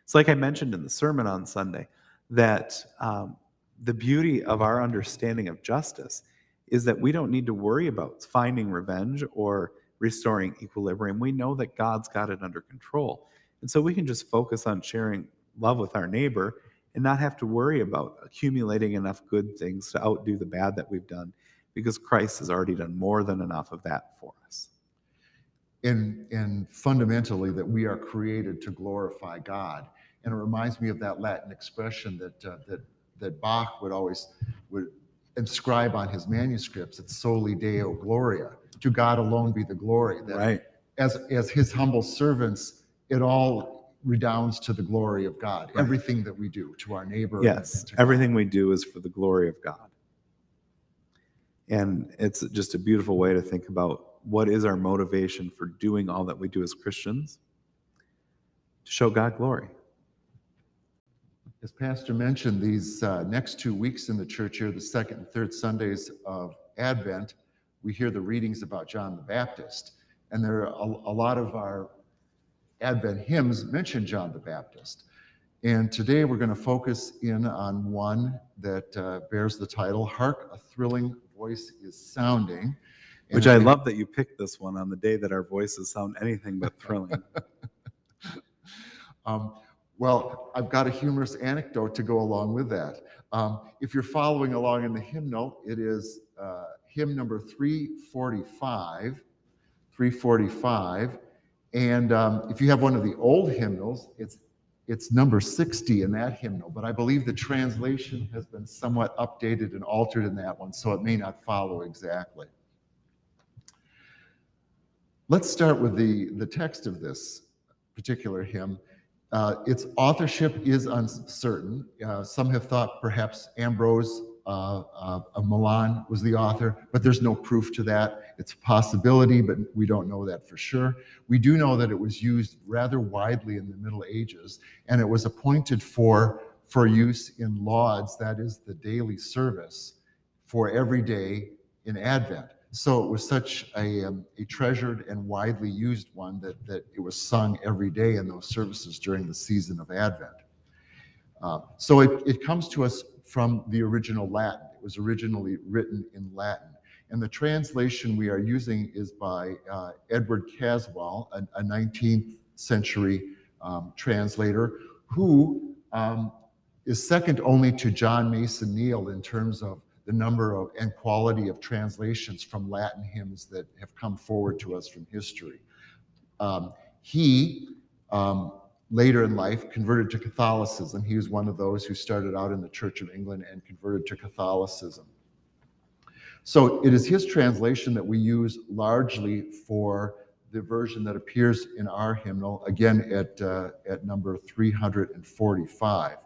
It's 0.05 0.15
like 0.15 0.29
I 0.29 0.35
mentioned 0.35 0.75
in 0.75 0.85
the 0.85 0.91
sermon 0.91 1.27
on 1.27 1.47
Sunday 1.47 1.89
that 2.31 2.77
um, 3.01 3.37
the 3.83 3.95
beauty 3.95 4.45
of 4.45 4.63
our 4.63 4.83
understanding 4.83 5.49
of 5.49 5.63
justice 5.63 6.23
is 6.69 6.85
that 6.85 7.01
we 7.01 7.11
don't 7.11 7.31
need 7.31 7.47
to 7.47 7.55
worry 7.55 7.89
about 7.89 8.23
finding 8.23 8.71
revenge 8.71 9.25
or 9.33 9.73
restoring 9.99 10.55
equilibrium. 10.63 11.19
We 11.19 11.33
know 11.33 11.55
that 11.57 11.77
God's 11.77 12.09
got 12.09 12.31
it 12.31 12.43
under 12.43 12.61
control. 12.61 13.29
And 13.61 13.71
so 13.71 13.81
we 13.81 13.95
can 13.95 14.07
just 14.07 14.31
focus 14.31 14.67
on 14.67 14.81
sharing 14.81 15.27
love 15.59 15.79
with 15.79 15.95
our 15.97 16.07
neighbor 16.07 16.63
and 16.95 17.05
not 17.05 17.21
have 17.21 17.37
to 17.39 17.47
worry 17.47 17.81
about 17.81 18.17
accumulating 18.25 18.95
enough 18.95 19.23
good 19.29 19.57
things 19.59 19.93
to 19.93 20.03
outdo 20.05 20.37
the 20.37 20.47
bad 20.47 20.77
that 20.77 20.91
we've 20.91 21.07
done 21.07 21.33
because 21.75 21.99
Christ 21.99 22.41
has 22.41 22.51
already 22.51 22.75
done 22.75 22.99
more 22.99 23.23
than 23.25 23.41
enough 23.41 23.73
of 23.73 23.83
that 23.85 24.17
for 24.21 24.33
us. 24.47 24.69
and 25.85 26.27
and 26.33 26.69
fundamentally 26.71 27.51
that 27.53 27.67
we 27.67 27.85
are 27.87 27.97
created 27.97 28.61
to 28.63 28.71
glorify 28.71 29.39
God. 29.39 29.87
And 30.25 30.33
it 30.35 30.37
reminds 30.37 30.81
me 30.81 30.91
of 30.91 30.99
that 31.01 31.21
Latin 31.21 31.51
expression 31.53 32.19
that 32.19 32.45
uh, 32.51 32.59
that 32.69 32.81
that 33.21 33.41
Bach 33.41 33.81
would 33.83 33.93
always 33.93 34.29
would 34.71 34.89
inscribe 35.37 35.95
on 35.95 36.09
his 36.09 36.27
manuscripts. 36.29 36.99
It's 36.99 37.17
soli 37.17 37.55
Deo 37.55 37.95
gloria. 37.95 38.51
To 38.81 38.91
God 38.91 39.19
alone 39.19 39.53
be 39.53 39.65
the 39.65 39.75
glory. 39.75 40.21
That 40.27 40.37
Right. 40.37 40.63
as 40.99 41.17
as 41.31 41.51
His 41.51 41.73
humble 41.73 42.03
servants, 42.03 42.83
it 43.11 43.23
all 43.23 43.80
redounds 44.05 44.59
to 44.61 44.73
the 44.73 44.83
glory 44.83 45.27
of 45.27 45.39
God. 45.39 45.71
Right. 45.75 45.83
Everything 45.83 46.23
that 46.25 46.37
we 46.37 46.49
do 46.49 46.75
to 46.79 46.95
our 46.95 47.05
neighbor. 47.05 47.41
Yes. 47.43 47.85
Everything 47.99 48.35
we 48.35 48.45
do 48.45 48.73
is 48.73 48.85
for 48.85 49.01
the 49.01 49.09
glory 49.09 49.49
of 49.49 49.57
God. 49.63 49.89
And 51.69 52.13
it's 52.19 52.41
just 52.49 52.75
a 52.75 52.79
beautiful 52.79 53.17
way 53.17 53.33
to 53.33 53.43
think 53.43 53.69
about 53.69 54.07
what 54.25 54.49
is 54.49 54.65
our 54.65 54.77
motivation 54.77 55.51
for 55.51 55.67
doing 55.67 56.09
all 56.09 56.25
that 56.25 56.39
we 56.39 56.49
do 56.49 56.63
as 56.63 56.75
Christians? 56.75 57.39
To 58.85 58.91
show 58.91 59.11
God 59.11 59.37
glory. 59.37 59.69
As 61.63 61.71
Pastor 61.71 62.15
mentioned, 62.15 62.61
these 62.61 63.03
uh, 63.03 63.23
next 63.25 63.61
two 63.61 63.75
weeks 63.75 64.09
in 64.09 64.17
the 64.17 64.25
church 64.25 64.59
here, 64.59 64.73
the 64.73 64.81
second 64.81 65.19
and 65.19 65.29
third 65.29 65.53
Sundays 65.53 66.11
of 66.25 66.55
Advent, 66.79 67.35
we 67.83 67.93
hear 67.93 68.11
the 68.11 68.21
readings 68.21 68.63
about 68.63 68.89
John 68.89 69.15
the 69.15 69.23
Baptist. 69.23 69.93
And 70.31 70.43
there 70.43 70.63
are 70.63 70.67
a, 70.67 70.85
a 71.11 71.13
lot 71.13 71.37
of 71.37 71.55
our 71.55 71.91
Advent 72.81 73.21
hymns 73.21 73.65
mention 73.65 74.07
John 74.07 74.33
the 74.33 74.39
Baptist. 74.39 75.05
And 75.63 75.93
today 75.93 76.25
we're 76.25 76.39
going 76.39 76.51
to 76.51 76.57
focus 76.57 77.13
in 77.23 77.47
on 77.47 77.91
one 77.91 78.39
that 78.59 78.97
uh, 78.97 79.21
bears 79.31 79.59
the 79.59 79.67
title, 79.67 80.07
Hark, 80.07 80.51
a 80.53 80.59
Thrilling 80.59 81.15
Voice 81.37 81.73
is 81.83 81.95
Sounding. 81.95 82.75
And 83.29 83.37
Which 83.37 83.47
I 83.47 83.57
love 83.57 83.85
that 83.85 83.97
you 83.97 84.07
picked 84.07 84.39
this 84.39 84.59
one 84.59 84.79
on 84.79 84.89
the 84.89 84.97
day 84.97 85.17
that 85.17 85.33
our 85.33 85.43
voices 85.43 85.91
sound 85.91 86.17
anything 86.21 86.59
but 86.59 86.79
thrilling. 86.79 87.23
Um, 89.27 89.55
well, 89.99 90.51
I've 90.55 90.71
got 90.71 90.87
a 90.87 90.91
humorous 90.91 91.35
anecdote 91.37 91.95
to 91.97 92.03
go 92.03 92.21
along 92.21 92.55
with 92.55 92.71
that. 92.71 93.03
Um, 93.33 93.61
if 93.81 93.93
you're 93.93 94.03
following 94.03 94.55
along 94.55 94.85
in 94.85 94.93
the 94.95 95.01
hymnal, 95.01 95.61
it 95.67 95.79
is 95.79 96.21
uh, 96.41 96.65
hymn 96.89 97.15
number 97.15 97.39
345. 97.39 99.23
345. 99.93 101.19
And 101.73 102.13
um, 102.13 102.49
if 102.51 102.61
you 102.61 102.69
have 102.71 102.83
one 102.83 102.97
of 102.97 103.03
the 103.03 103.15
old 103.17 103.51
hymnals, 103.53 104.09
it's 104.19 104.39
it's 104.91 105.13
number 105.13 105.39
60 105.41 106.03
in 106.03 106.11
that 106.11 106.41
hymnal, 106.41 106.69
but 106.69 106.85
I 106.85 106.91
believe 106.91 107.25
the 107.25 107.33
translation 107.33 108.29
has 108.35 108.45
been 108.45 108.67
somewhat 108.67 109.17
updated 109.19 109.75
and 109.75 109.85
altered 109.85 110.25
in 110.25 110.35
that 110.35 110.59
one, 110.59 110.73
so 110.73 110.93
it 110.93 111.01
may 111.01 111.17
not 111.17 111.45
follow 111.45 111.83
exactly. 111.83 112.49
Let's 115.29 115.49
start 115.49 115.81
with 115.81 115.95
the, 115.95 116.31
the 116.31 116.45
text 116.45 116.89
of 116.89 117.01
this 117.01 117.43
particular 117.95 118.43
hymn. 118.43 118.81
Uh, 119.31 119.63
its 119.65 119.87
authorship 119.97 120.67
is 120.67 120.87
uncertain. 120.87 121.87
Uh, 122.05 122.25
some 122.25 122.51
have 122.51 122.65
thought 122.65 123.01
perhaps 123.01 123.49
Ambrose 123.59 124.23
uh, 124.45 124.81
uh, 124.81 125.21
of 125.37 125.49
Milan 125.49 126.05
was 126.09 126.21
the 126.21 126.35
author, 126.35 126.77
but 126.91 127.05
there's 127.05 127.23
no 127.23 127.37
proof 127.37 127.73
to 127.75 127.85
that. 127.85 128.30
It's 128.41 128.55
a 128.55 128.57
possibility, 128.57 129.43
but 129.43 129.59
we 129.75 129.85
don't 129.85 130.09
know 130.09 130.25
that 130.25 130.49
for 130.49 130.57
sure. 130.57 130.97
We 131.29 131.39
do 131.39 131.59
know 131.59 131.77
that 131.77 131.91
it 131.91 131.99
was 131.99 132.23
used 132.23 132.57
rather 132.67 132.99
widely 132.99 133.59
in 133.59 133.71
the 133.71 133.77
Middle 133.77 134.03
Ages, 134.11 134.61
and 134.89 134.99
it 134.99 135.09
was 135.09 135.27
appointed 135.27 135.83
for, 135.83 136.41
for 136.67 136.87
use 136.87 137.33
in 137.39 137.63
lauds, 137.63 138.17
that 138.17 138.41
is 138.41 138.61
the 138.67 138.73
daily 138.73 139.19
service, 139.19 139.97
for 140.47 140.71
every 140.71 141.03
day 141.03 141.51
in 141.85 141.99
Advent. 141.99 142.47
So 142.71 143.05
it 143.05 143.11
was 143.11 143.29
such 143.29 143.71
a, 143.77 144.07
um, 144.07 144.25
a 144.39 144.47
treasured 144.47 145.05
and 145.07 145.29
widely 145.29 145.69
used 145.69 146.09
one 146.15 146.41
that, 146.41 146.67
that 146.67 146.87
it 146.97 147.01
was 147.01 147.21
sung 147.21 147.59
every 147.63 147.91
day 147.91 148.17
in 148.17 148.27
those 148.27 148.49
services 148.49 148.99
during 148.99 149.29
the 149.29 149.35
season 149.35 149.81
of 149.81 149.91
Advent. 149.91 150.31
Uh, 151.43 151.61
so 151.77 152.01
it, 152.01 152.23
it 152.27 152.43
comes 152.43 152.69
to 152.71 152.85
us 152.85 153.05
from 153.23 153.65
the 153.69 153.83
original 153.83 154.31
Latin. 154.31 154.67
It 154.75 154.83
was 154.83 154.97
originally 154.97 155.59
written 155.69 156.07
in 156.15 156.31
Latin. 156.33 156.69
And 157.11 157.21
the 157.21 157.29
translation 157.29 158.17
we 158.17 158.29
are 158.29 158.39
using 158.39 158.91
is 158.95 159.11
by 159.11 159.55
uh, 159.71 159.91
Edward 160.11 160.45
Caswall, 160.59 161.29
a, 161.33 161.43
a 161.59 161.63
19th 161.63 162.35
century 162.55 163.35
um, 163.61 163.93
translator, 163.97 164.81
who 165.07 165.75
um, 165.93 166.33
is 166.87 167.07
second 167.07 167.41
only 167.41 167.73
to 167.73 167.91
John 167.91 168.31
Mason 168.31 168.75
Neale 168.75 169.09
in 169.09 169.23
terms 169.23 169.63
of 169.63 169.81
the 170.07 170.13
number 170.13 170.55
of 170.55 170.71
and 170.79 170.95
quality 170.97 171.49
of 171.49 171.61
translations 171.61 172.43
from 172.43 172.71
Latin 172.71 173.05
hymns 173.05 173.45
that 173.47 173.67
have 173.79 173.95
come 173.95 174.17
forward 174.17 174.59
to 174.61 174.75
us 174.75 174.89
from 174.89 175.07
history. 175.11 175.61
Um, 176.39 176.73
he, 177.03 177.69
um, 178.11 178.53
later 178.91 179.25
in 179.25 179.37
life, 179.37 179.71
converted 179.71 180.11
to 180.11 180.19
Catholicism. 180.19 181.03
He 181.03 181.17
was 181.17 181.29
one 181.29 181.49
of 181.49 181.57
those 181.57 181.85
who 181.85 181.95
started 181.95 182.35
out 182.35 182.51
in 182.51 182.61
the 182.61 182.69
Church 182.69 183.01
of 183.03 183.11
England 183.15 183.45
and 183.51 183.65
converted 183.65 184.07
to 184.07 184.17
Catholicism. 184.17 185.07
So 186.45 186.85
it 186.85 186.95
is 186.95 187.07
his 187.07 187.27
translation 187.27 187.95
that 187.95 188.05
we 188.05 188.19
use 188.19 188.59
largely 188.69 189.43
for 189.67 190.17
the 190.53 190.61
version 190.61 191.05
that 191.05 191.17
appears 191.17 191.69
in 191.79 191.87
our 191.87 192.15
hymnal, 192.15 192.65
again 192.67 193.11
at, 193.13 193.41
uh, 193.41 193.71
at 193.89 194.05
number 194.05 194.37
345. 194.37 196.17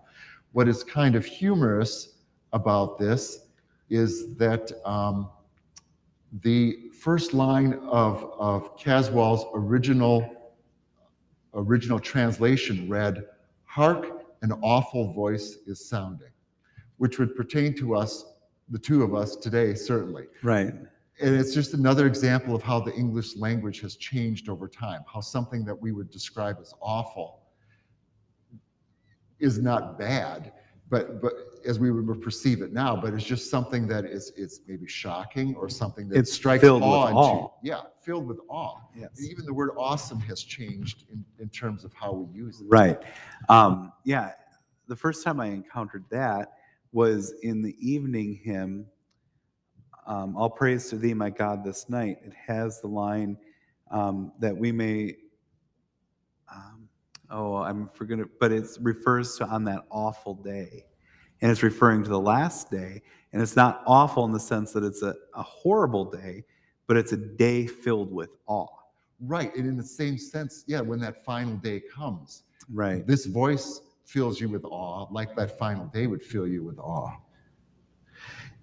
What 0.52 0.68
is 0.68 0.82
kind 0.84 1.14
of 1.14 1.24
humorous 1.24 2.14
about 2.52 2.98
this 2.98 3.46
is 3.90 4.34
that 4.36 4.72
um, 4.86 5.28
the 6.42 6.90
first 6.98 7.34
line 7.34 7.74
of, 7.90 8.32
of 8.38 8.76
Caswall's 8.78 9.44
original, 9.54 10.52
original 11.52 11.98
translation 11.98 12.88
read, 12.88 13.26
Hark, 13.64 14.24
an 14.42 14.52
awful 14.62 15.12
voice 15.12 15.58
is 15.66 15.86
sounding, 15.86 16.30
which 16.96 17.18
would 17.18 17.36
pertain 17.36 17.74
to 17.74 17.94
us, 17.94 18.33
the 18.68 18.78
two 18.78 19.02
of 19.02 19.14
us 19.14 19.36
today, 19.36 19.74
certainly. 19.74 20.24
Right. 20.42 20.72
And 21.20 21.36
it's 21.36 21.54
just 21.54 21.74
another 21.74 22.06
example 22.06 22.56
of 22.56 22.62
how 22.62 22.80
the 22.80 22.92
English 22.94 23.36
language 23.36 23.80
has 23.82 23.96
changed 23.96 24.48
over 24.48 24.66
time, 24.66 25.02
how 25.12 25.20
something 25.20 25.64
that 25.64 25.80
we 25.80 25.92
would 25.92 26.10
describe 26.10 26.56
as 26.60 26.74
awful 26.80 27.42
is 29.38 29.60
not 29.60 29.98
bad, 29.98 30.52
but 30.90 31.22
but 31.22 31.32
as 31.66 31.78
we 31.78 31.90
would 31.90 32.20
perceive 32.20 32.62
it 32.62 32.72
now, 32.72 32.94
but 32.96 33.14
it's 33.14 33.24
just 33.24 33.50
something 33.50 33.86
that 33.88 34.04
is 34.04 34.32
it's 34.36 34.60
maybe 34.66 34.86
shocking 34.86 35.54
or 35.54 35.68
something 35.68 36.08
that 36.08 36.18
It's 36.18 36.32
strikes 36.32 36.62
filled 36.62 36.82
with 36.82 36.90
awe 36.90 37.36
into 37.36 37.50
yeah, 37.62 37.82
filled 38.02 38.26
with 38.26 38.38
awe. 38.48 38.80
Yes. 38.96 39.10
And 39.16 39.30
even 39.30 39.46
the 39.46 39.54
word 39.54 39.70
awesome 39.78 40.20
has 40.20 40.42
changed 40.42 41.04
in, 41.12 41.24
in 41.38 41.48
terms 41.48 41.84
of 41.84 41.92
how 41.94 42.12
we 42.12 42.36
use 42.36 42.60
it. 42.60 42.66
Right. 42.68 43.00
Um, 43.48 43.92
yeah. 44.04 44.32
The 44.88 44.96
first 44.96 45.24
time 45.24 45.40
I 45.40 45.46
encountered 45.46 46.04
that 46.10 46.52
was 46.94 47.34
in 47.42 47.60
the 47.60 47.76
evening 47.80 48.40
hymn, 48.42 48.86
um, 50.06 50.36
All 50.36 50.48
Praise 50.48 50.88
to 50.90 50.96
Thee, 50.96 51.12
My 51.12 51.28
God, 51.28 51.64
this 51.64 51.90
night. 51.90 52.18
It 52.24 52.32
has 52.32 52.80
the 52.80 52.86
line 52.86 53.36
um, 53.90 54.32
that 54.38 54.56
we 54.56 54.70
may, 54.70 55.16
um, 56.54 56.88
oh, 57.30 57.56
I'm 57.56 57.88
forgetting, 57.88 58.28
but 58.38 58.52
it 58.52 58.64
refers 58.80 59.36
to 59.38 59.46
on 59.46 59.64
that 59.64 59.82
awful 59.90 60.34
day. 60.34 60.86
And 61.42 61.50
it's 61.50 61.64
referring 61.64 62.04
to 62.04 62.08
the 62.08 62.20
last 62.20 62.70
day. 62.70 63.02
And 63.32 63.42
it's 63.42 63.56
not 63.56 63.82
awful 63.86 64.24
in 64.24 64.30
the 64.30 64.40
sense 64.40 64.72
that 64.72 64.84
it's 64.84 65.02
a, 65.02 65.14
a 65.34 65.42
horrible 65.42 66.04
day, 66.04 66.44
but 66.86 66.96
it's 66.96 67.12
a 67.12 67.16
day 67.16 67.66
filled 67.66 68.12
with 68.12 68.36
awe. 68.46 68.68
Right. 69.20 69.54
And 69.56 69.66
in 69.66 69.76
the 69.76 69.82
same 69.82 70.16
sense, 70.16 70.64
yeah, 70.68 70.80
when 70.80 71.00
that 71.00 71.24
final 71.24 71.56
day 71.56 71.80
comes, 71.80 72.44
Right. 72.72 73.04
this 73.06 73.26
voice 73.26 73.80
fills 74.04 74.40
you 74.40 74.48
with 74.48 74.64
awe, 74.64 75.06
like 75.10 75.34
that 75.36 75.58
final 75.58 75.86
day 75.86 76.06
would 76.06 76.22
fill 76.22 76.46
you 76.46 76.62
with 76.62 76.78
awe. 76.78 77.12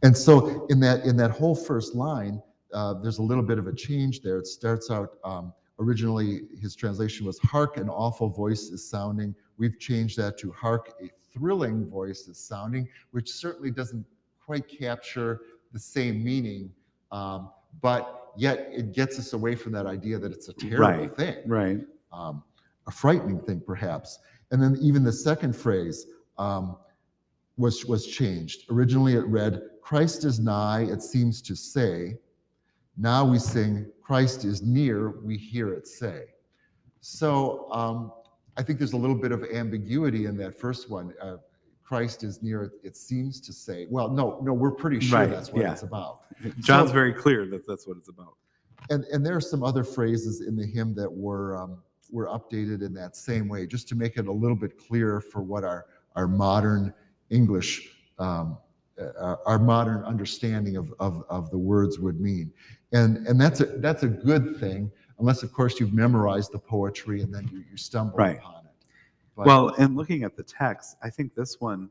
And 0.04 0.16
so 0.18 0.66
in 0.68 0.80
that 0.82 1.06
in 1.06 1.16
that 1.18 1.32
whole 1.32 1.56
first 1.56 1.96
line, 1.96 2.42
uh, 2.74 2.96
there's 3.02 3.20
a 3.20 3.24
little 3.24 3.44
bit 3.44 3.58
of 3.60 3.68
a 3.68 3.74
change 3.74 4.22
there. 4.22 4.38
It 4.38 4.48
starts 4.48 4.90
out 4.90 5.18
um, 5.24 5.54
originally 5.80 6.44
his 6.60 6.76
translation 6.76 7.26
was 7.26 7.38
"Hark, 7.40 7.78
an 7.78 7.90
awful 7.90 8.30
voice 8.30 8.70
is 8.70 8.88
sounding." 8.88 9.36
We've 9.58 9.78
changed 9.80 10.18
that 10.18 10.38
to 10.40 10.52
"Hark, 10.52 10.94
a 11.02 11.10
thrilling 11.34 11.88
voice 11.88 12.28
is 12.28 12.38
sounding," 12.40 12.88
which 13.12 13.30
certainly 13.32 13.72
doesn't 13.72 14.06
quite 14.44 14.68
capture 14.68 15.42
the 15.72 15.80
same 15.80 16.24
meaning, 16.24 16.72
um, 17.12 17.52
but 17.82 18.32
yet 18.38 18.70
it 18.72 18.94
gets 18.94 19.20
us 19.20 19.34
away 19.34 19.56
from 19.56 19.72
that 19.74 19.86
idea 19.86 20.18
that 20.18 20.32
it's 20.32 20.50
a 20.50 20.54
terrible 20.54 20.80
Right. 20.82 21.16
thing 21.16 21.38
Right. 21.46 21.80
um, 22.12 22.44
a 22.88 22.92
frightening 22.92 23.40
thing, 23.42 23.62
perhaps. 23.62 24.20
And 24.52 24.62
then 24.62 24.78
even 24.82 25.04
the 25.04 25.12
second 25.12 25.56
phrase 25.56 26.06
um, 26.38 26.78
was 27.58 27.86
was 27.86 28.06
changed. 28.08 28.66
Originally, 28.70 29.14
it 29.14 29.26
read, 29.26 29.62
"Christ 29.82 30.26
is 30.26 30.40
nigh." 30.40 30.82
It 30.84 31.02
seems 31.02 31.42
to 31.44 31.56
say. 31.56 32.18
Now 32.98 33.26
we 33.26 33.40
sing, 33.40 33.86
"Christ 34.02 34.44
is 34.46 34.62
near." 34.62 35.20
We 35.22 35.38
hear 35.38 35.74
it 35.74 35.88
say. 35.88 36.26
So 37.00 37.72
um, 37.72 38.12
I 38.58 38.64
think 38.64 38.78
there's 38.80 38.94
a 38.94 38.98
little 38.98 39.16
bit 39.16 39.32
of 39.32 39.44
ambiguity 39.44 40.26
in 40.26 40.38
that 40.38 40.60
first 40.60 40.90
one. 40.90 41.14
Uh, 41.22 41.38
Christ 41.84 42.24
is 42.24 42.42
near. 42.44 42.72
It 42.84 42.96
seems 42.98 43.40
to 43.42 43.54
say. 43.54 43.88
Well, 43.90 44.10
no, 44.10 44.40
no, 44.44 44.54
we're 44.54 44.72
pretty 44.72 45.00
sure 45.00 45.20
Right, 45.20 45.30
that's 45.30 45.52
what 45.52 45.62
yeah. 45.64 45.72
it's 45.72 45.84
about. 45.84 46.22
John's 46.60 46.90
So- 46.90 46.94
very 46.94 47.14
clear 47.14 47.46
that 47.48 47.66
that's 47.68 47.88
what 47.88 47.98
it's 47.98 48.10
about. 48.10 48.34
and 48.90 49.04
and 49.06 49.26
there 49.26 49.36
are 49.36 49.42
some 49.42 49.64
other 49.64 49.84
phrases 49.84 50.42
in 50.42 50.56
the 50.56 50.66
hymn 50.66 50.94
that 50.96 51.12
were 51.12 51.56
um, 51.62 51.78
were 52.12 52.28
updated 52.28 52.82
in 52.84 52.94
that 52.94 53.16
same 53.16 53.48
way, 53.48 53.66
just 53.66 53.88
to 53.90 53.96
make 53.96 54.18
it 54.18 54.28
a 54.28 54.32
little 54.32 54.56
bit 54.56 54.78
clearer 54.78 55.22
for 55.22 55.42
what 55.42 55.64
our 55.64 55.86
our 56.16 56.28
modern 56.28 56.94
English, 57.30 57.90
um, 58.20 58.58
uh, 59.00 59.38
our 59.46 59.58
modern 59.58 60.04
understanding 60.04 60.76
of, 60.78 60.94
of 61.00 61.24
of 61.30 61.50
the 61.52 61.58
words 61.58 62.00
would 62.00 62.20
mean, 62.20 62.52
and 62.92 63.26
and 63.28 63.40
that's 63.40 63.62
a 63.62 63.66
that's 63.66 64.04
a 64.04 64.08
good 64.10 64.58
thing, 64.60 64.92
unless 65.20 65.42
of 65.44 65.54
course 65.54 65.80
you've 65.80 65.94
memorized 65.94 66.52
the 66.52 66.60
poetry 66.60 67.22
and 67.22 67.34
then 67.34 67.48
you, 67.52 67.64
you 67.72 67.78
stumble 67.78 68.18
Right. 68.18 68.38
upon 68.38 68.66
it. 68.66 68.72
But- 69.36 69.46
Well, 69.48 69.70
and 69.78 69.96
looking 69.96 70.24
at 70.24 70.36
the 70.36 70.44
text, 70.44 70.98
I 71.02 71.10
think 71.10 71.34
this 71.34 71.62
one, 71.62 71.90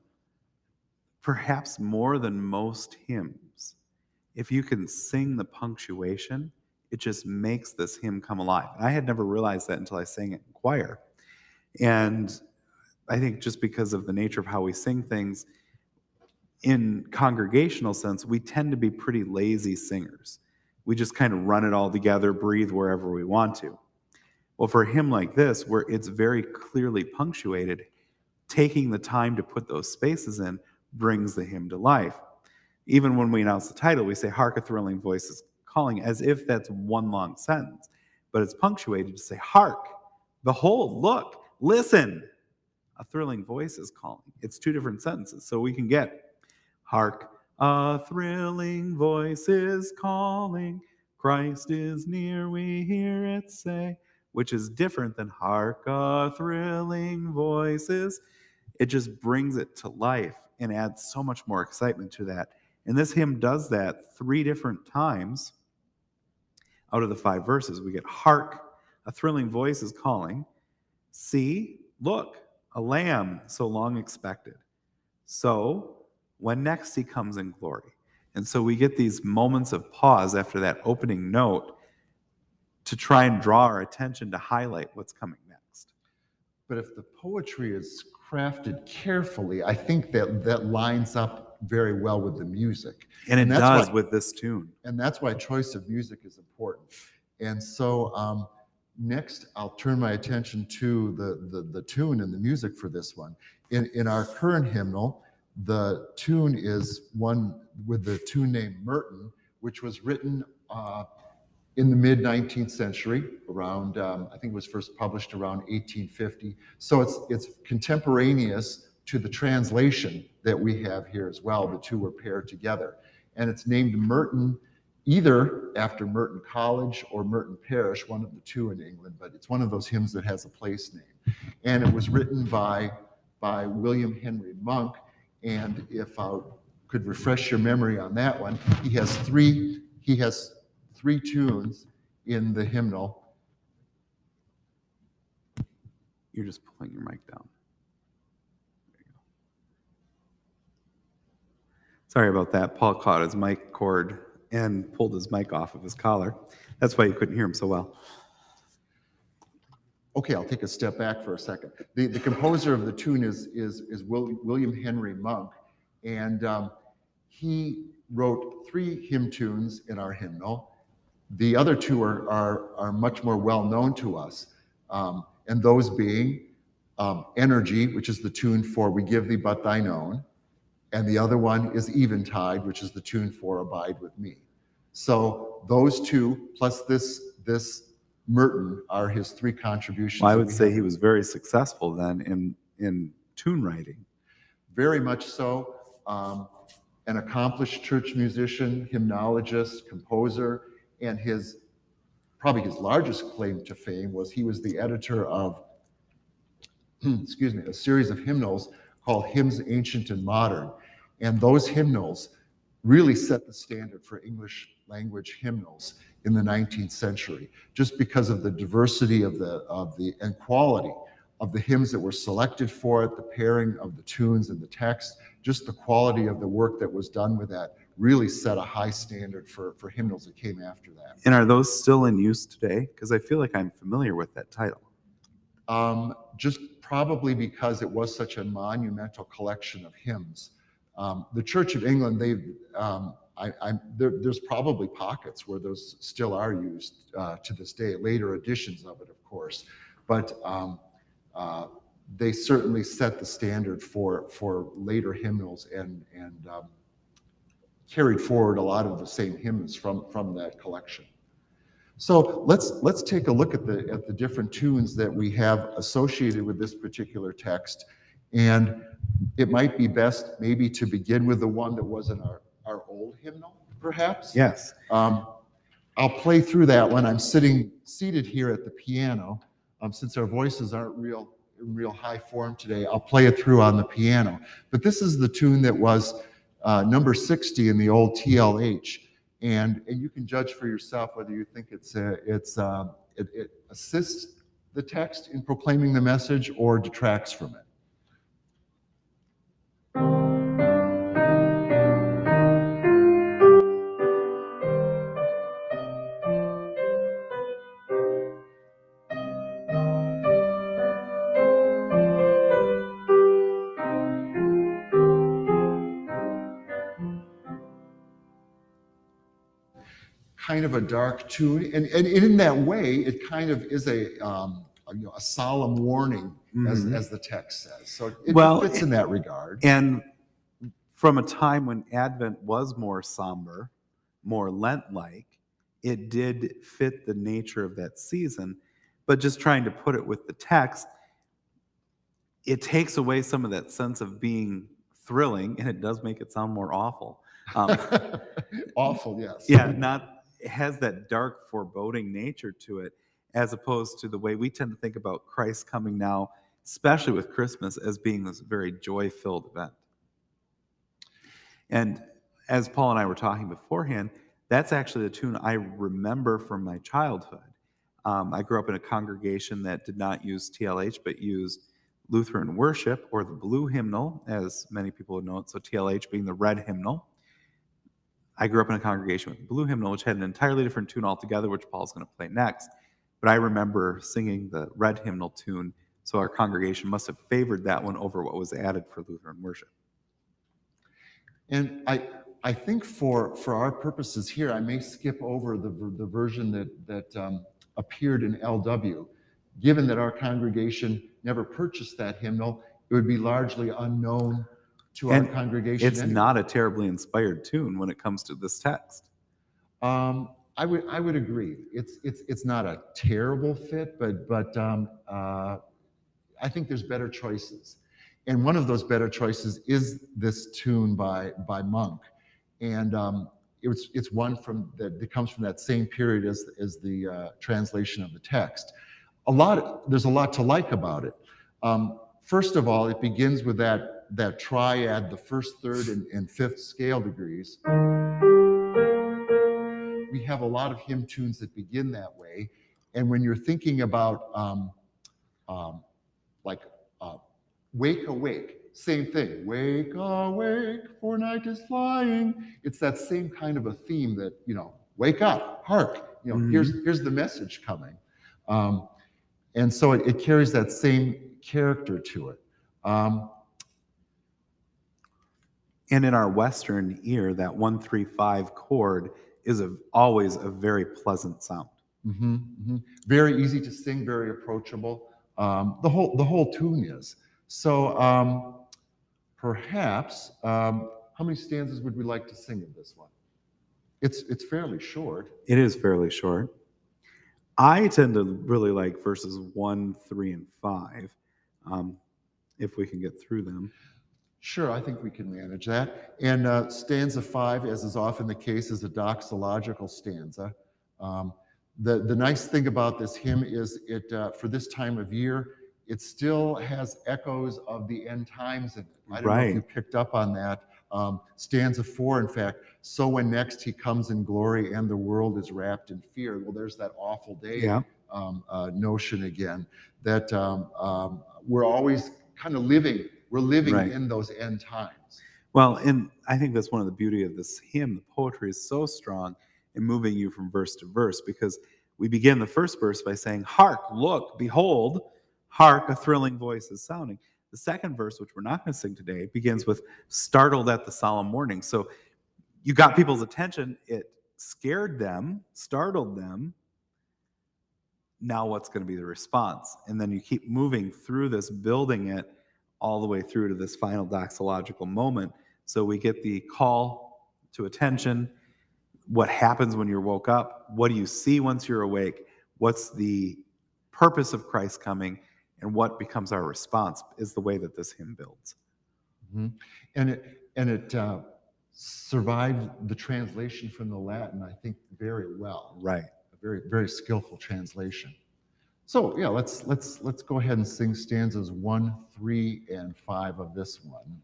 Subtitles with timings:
[1.22, 3.76] perhaps more than most hymns,
[4.34, 6.52] if you can sing the punctuation,
[6.90, 8.68] it just makes this hymn come alive.
[8.76, 10.98] And I had never realized that until I sang it in choir.
[11.80, 12.32] And
[13.08, 15.46] I think just because of the nature of how we sing things,
[16.62, 20.40] in congregational sense, we tend to be pretty lazy singers.
[20.84, 23.78] We just kind of run it all together, breathe wherever we want to.
[24.58, 27.84] Well, for a hymn like this, where it's very clearly punctuated,
[28.48, 30.58] taking the time to put those spaces in
[30.92, 32.18] brings the hymn to life.
[32.86, 36.20] Even when we announce the title, we say, Hark a thrilling voice is calling, as
[36.20, 37.88] if that's one long sentence.
[38.32, 39.86] But it's punctuated to say, Hark,
[40.44, 42.22] behold, look, listen.
[42.98, 44.32] A thrilling voice is calling.
[44.42, 45.46] It's two different sentences.
[45.46, 46.22] So we can get,
[46.82, 50.80] Hark, a thrilling voice is calling.
[51.20, 53.98] Christ is near, we hear it say,
[54.32, 58.22] which is different than hark, a thrilling voices.
[58.78, 62.48] It just brings it to life and adds so much more excitement to that.
[62.86, 65.52] And this hymn does that three different times
[66.92, 67.80] out of the five verses.
[67.80, 68.62] We get hark,
[69.06, 70.44] a thrilling voice is calling.
[71.12, 72.36] See, look,
[72.74, 74.54] a lamb so long expected.
[75.26, 75.96] So,
[76.38, 77.92] when next he comes in glory.
[78.34, 81.76] And so we get these moments of pause after that opening note
[82.84, 85.92] to try and draw our attention to highlight what's coming next.
[86.68, 92.20] But if the poetry is crafted carefully, I think that that lines up very well
[92.20, 93.06] with the music.
[93.28, 94.68] And it And that's does why- with this tune.
[94.84, 96.86] And that's why choice of music is important.
[97.40, 98.46] And so um,
[98.98, 103.16] next, I'll turn my attention to the, the, the tune and the music for this
[103.16, 103.34] one.
[103.70, 105.22] In, in our current hymnal,
[105.64, 107.54] the tune is one
[107.86, 111.04] with the tune name Merton, which was written uh,
[111.76, 116.56] in the mid 19th century, around um, I think it was first published around 1850.
[116.78, 121.66] So it's it's contemporaneous to the translation that we have here as well.
[121.66, 122.96] The two were paired together,
[123.36, 124.58] and it's named Merton
[125.04, 129.16] either after Merton College or Merton Parish, one of the two in England.
[129.18, 132.44] But it's one of those hymns that has a place name, and it was written
[132.44, 132.90] by
[133.40, 134.94] by William Henry Monk.
[135.42, 136.38] And if I
[136.86, 140.54] could refresh your memory on that one, he has three he has
[140.94, 141.86] three tunes
[142.26, 143.32] in the hymnal.
[146.32, 147.48] You're just pulling your mic down.
[148.92, 149.20] There you go.
[152.10, 152.74] Sorry about that.
[152.74, 154.18] Paul caught his mic cord
[154.50, 156.34] and pulled his mic off of his collar.
[156.80, 157.96] That's why you couldn't hear him so well.
[160.16, 161.70] Okay, I'll take a step back for a second.
[161.94, 165.52] The, the composer of the tune is, is, is Will, William Henry Monk,
[166.02, 166.72] and um,
[167.28, 170.78] he wrote three hymn tunes in our hymnal.
[171.36, 174.46] The other two are, are, are much more well known to us,
[174.90, 176.48] um, and those being
[176.98, 180.24] um, Energy, which is the tune for We Give Thee But Thine Own,
[180.92, 184.36] and the other one is Eventide, which is the tune for Abide with Me.
[184.92, 187.92] So those two, plus this, this
[188.26, 190.22] Merton, are his three contributions.
[190.22, 190.74] Well, I would say have.
[190.74, 194.04] he was very successful then in, in tune writing.
[194.74, 195.74] very much so.
[196.06, 196.48] Um,
[197.06, 200.62] an accomplished church musician, hymnologist, composer,
[201.00, 201.56] and his
[202.38, 205.62] probably his largest claim to fame was he was the editor of,
[207.22, 208.70] excuse me, a series of hymnals
[209.04, 210.70] called Hymns Ancient and Modern.
[211.20, 212.30] And those hymnals
[212.84, 218.42] really set the standard for English language hymnals in the 19th century, just because of
[218.42, 220.92] the diversity of the, of the, and quality
[221.40, 224.66] of the hymns that were selected for it, the pairing of the tunes and the
[224.66, 228.62] text, just the quality of the work that was done with that really set a
[228.62, 231.16] high standard for, for hymnals that came after that.
[231.24, 232.88] And are those still in use today?
[232.94, 234.82] Because I feel like I'm familiar with that title.
[235.70, 240.50] Um, just probably because it was such a monumental collection of hymns.
[240.98, 242.32] Um, the Church of England, they,
[242.76, 247.72] um, I, I, there, there's probably pockets where those still are used uh, to this
[247.72, 249.66] day, later editions of it, of course.
[250.08, 250.80] But um,
[251.36, 251.66] uh,
[252.16, 256.64] they certainly set the standard for, for later hymnals and, and um,
[257.88, 261.04] carried forward a lot of the same hymns from, from that collection.
[262.00, 265.74] So let's, let's take a look at the, at the different tunes that we have
[265.76, 267.84] associated with this particular text.
[268.32, 268.82] And
[269.36, 272.84] it might be best maybe to begin with the one that was in our, our
[272.88, 274.34] old hymnal, perhaps?
[274.34, 274.72] Yes.
[274.90, 275.26] Um,
[275.98, 277.04] I'll play through that one.
[277.04, 279.38] I'm sitting seated here at the piano.
[279.82, 281.28] Um, since our voices aren't real
[281.60, 284.40] in real high form today, I'll play it through on the piano.
[284.70, 286.22] But this is the tune that was
[286.62, 289.00] uh, number 60 in the old TLH,
[289.42, 293.28] and, and you can judge for yourself whether you think it's uh, it's uh, it,
[293.34, 294.40] it assists
[294.74, 297.64] the text in proclaiming the message or detracts from it.
[320.46, 324.18] Kind of a dark tune, and, and in that way, it kind of is a,
[324.26, 326.34] um, a, you know, a solemn warning,
[326.68, 326.94] as, Mhm.
[326.94, 327.88] as the text says.
[327.90, 329.60] So it Well, fits in that regard.
[329.62, 330.02] And
[330.94, 333.70] from a time when Advent was more somber,
[334.24, 335.26] more Lent like,
[335.82, 338.56] it did fit the nature of that season.
[339.06, 340.86] But just trying to put it with the text,
[342.46, 344.68] it takes away some of that sense of being
[345.06, 347.20] thrilling and it does make it sound more awful.
[347.54, 347.76] Um,
[348.76, 349.46] Awful, yes.
[349.48, 352.92] yeah, not has that dark foreboding nature to it,
[353.34, 356.30] as opposed to the way we tend to think about Christ coming now,
[356.64, 359.72] especially with Christmas, as being this very joy-filled event.
[361.70, 362.02] And
[362.48, 364.10] as Paul and I were talking beforehand,
[364.48, 367.40] that's actually the tune I remember from my childhood.
[368.04, 371.70] Um, I grew up in a congregation that did not use TLH, but used
[372.08, 375.50] Lutheran worship or the blue hymnal, as many people would know it.
[375.50, 377.06] So TLH being the red hymnal.
[378.40, 380.88] I grew up in a congregation with the blue hymnal, which had an entirely different
[380.88, 382.70] tune altogether, which Paul's going to play next.
[383.20, 385.74] But I remember singing the red hymnal tune,
[386.04, 389.68] so our congregation must have favored that one over what was added for Lutheran worship.
[391.50, 392.08] And I,
[392.42, 396.86] I think for, for our purposes here, I may skip over the, the version that,
[396.86, 397.44] that um,
[397.76, 399.06] appeared in LW.
[399.60, 404.46] Given that our congregation never purchased that hymnal, it would be largely unknown
[404.94, 405.86] to our congregation.
[405.86, 406.14] It's anyway.
[406.14, 409.08] not a terribly inspired tune when it comes to this text.
[409.82, 411.56] Um, I would, I would agree.
[411.72, 415.58] It's, it's, it's not a terrible fit, but, but um, uh,
[416.42, 417.76] I think there's better choices.
[418.26, 422.02] And one of those better choices is this tune by, by Monk.
[422.60, 423.28] And um,
[423.62, 427.28] it's, it's one from that, that comes from that same period as, as the uh,
[427.40, 428.72] translation of the text.
[429.26, 431.14] A lot, there's a lot to like about it.
[431.62, 436.30] Um, first of all, it begins with that, that triad, the first, third, and, and
[436.30, 437.58] fifth scale degrees
[440.12, 442.50] we have a lot of hymn tunes that begin that way.
[442.94, 444.70] And when you're thinking about um,
[445.48, 445.84] um,
[446.44, 446.60] like
[447.00, 447.18] uh,
[447.72, 449.46] wake awake, same thing.
[449.46, 452.54] Wake awake, for night is flying.
[452.62, 456.18] It's that same kind of a theme that you know, wake up, hark.
[456.24, 456.50] You know, Mhm.
[456.50, 457.96] here's here's the message coming,
[458.48, 458.88] um,
[459.54, 462.40] and so it, it carries that same character to it.
[462.84, 463.30] Um,
[465.90, 469.10] And in our Western ear, that 135 chord
[469.44, 471.68] is a, always a very pleasant sound.
[472.06, 472.82] Mhm, mhm.
[473.06, 475.08] Very easy to sing, very approachable.
[475.36, 477.16] Um, the whole the whole tune is.
[477.48, 478.54] So um,
[479.36, 483.08] perhaps um, how many stanzas would we like to sing of this one?
[484.00, 485.32] It's it's fairly short.
[485.46, 486.54] It is fairly short.
[487.58, 491.14] I tend to really like verses one, three, and five,
[491.70, 491.98] um,
[492.58, 493.70] if we can get through them.
[494.40, 496.14] Sure, I think we can manage that.
[496.20, 500.54] And uh, stanza five, as is often the case, is a doxological stanza.
[500.98, 501.32] Um,
[501.78, 505.48] the the nice thing about this hymn is it uh, for this time of year,
[505.86, 508.86] it still has echoes of the end times in it.
[509.12, 510.62] I don't know if you picked up on that.
[510.92, 515.38] Um, stanza four, in fact, so when next he comes in glory and the world
[515.38, 516.38] is wrapped in fear.
[516.38, 517.82] Well, there's that awful day Yeah.
[518.10, 519.66] um, uh, notion again
[520.02, 523.90] that um, um, we're always kind of living, we're living Right.
[523.92, 525.22] in those end times.
[525.52, 527.96] Well, and I think that's one of the beauty of this hymn.
[527.96, 529.34] The poetry is so strong
[529.74, 531.58] in moving you from verse to verse because
[531.98, 535.02] we begin the first verse by saying, Hark, look, behold,
[535.48, 537.18] hark, a thrilling voice is sounding.
[537.50, 540.92] The second verse, which we're not going to sing today, begins with startled at the
[540.92, 541.62] solemn warning.
[541.62, 541.88] So
[542.62, 543.76] you got people's attention.
[543.86, 546.54] It scared them, startled them.
[548.20, 549.76] Now, what's going to be the response?
[549.88, 552.30] And then you keep moving through this, building it
[552.80, 555.32] all the way through to this final doxological moment.
[555.66, 558.30] So we get the call to attention.
[559.06, 560.66] What happens when you're woke up?
[560.74, 562.26] What do you see once you're awake?
[562.58, 563.38] What's the
[563.90, 565.18] purpose of Christ coming?
[565.60, 568.56] And what becomes our response is the way that this hymn builds.
[569.34, 569.52] Mhm.
[569.94, 571.20] And it, and it uh,
[571.72, 575.76] survived the translation from the Latin, I think, very well.
[575.80, 576.04] Right.
[576.04, 578.14] A very, very skillful translation.
[578.90, 583.54] So yeah, let's let's let's go ahead and sing stanzas one, three, and five of
[583.54, 584.20] this one.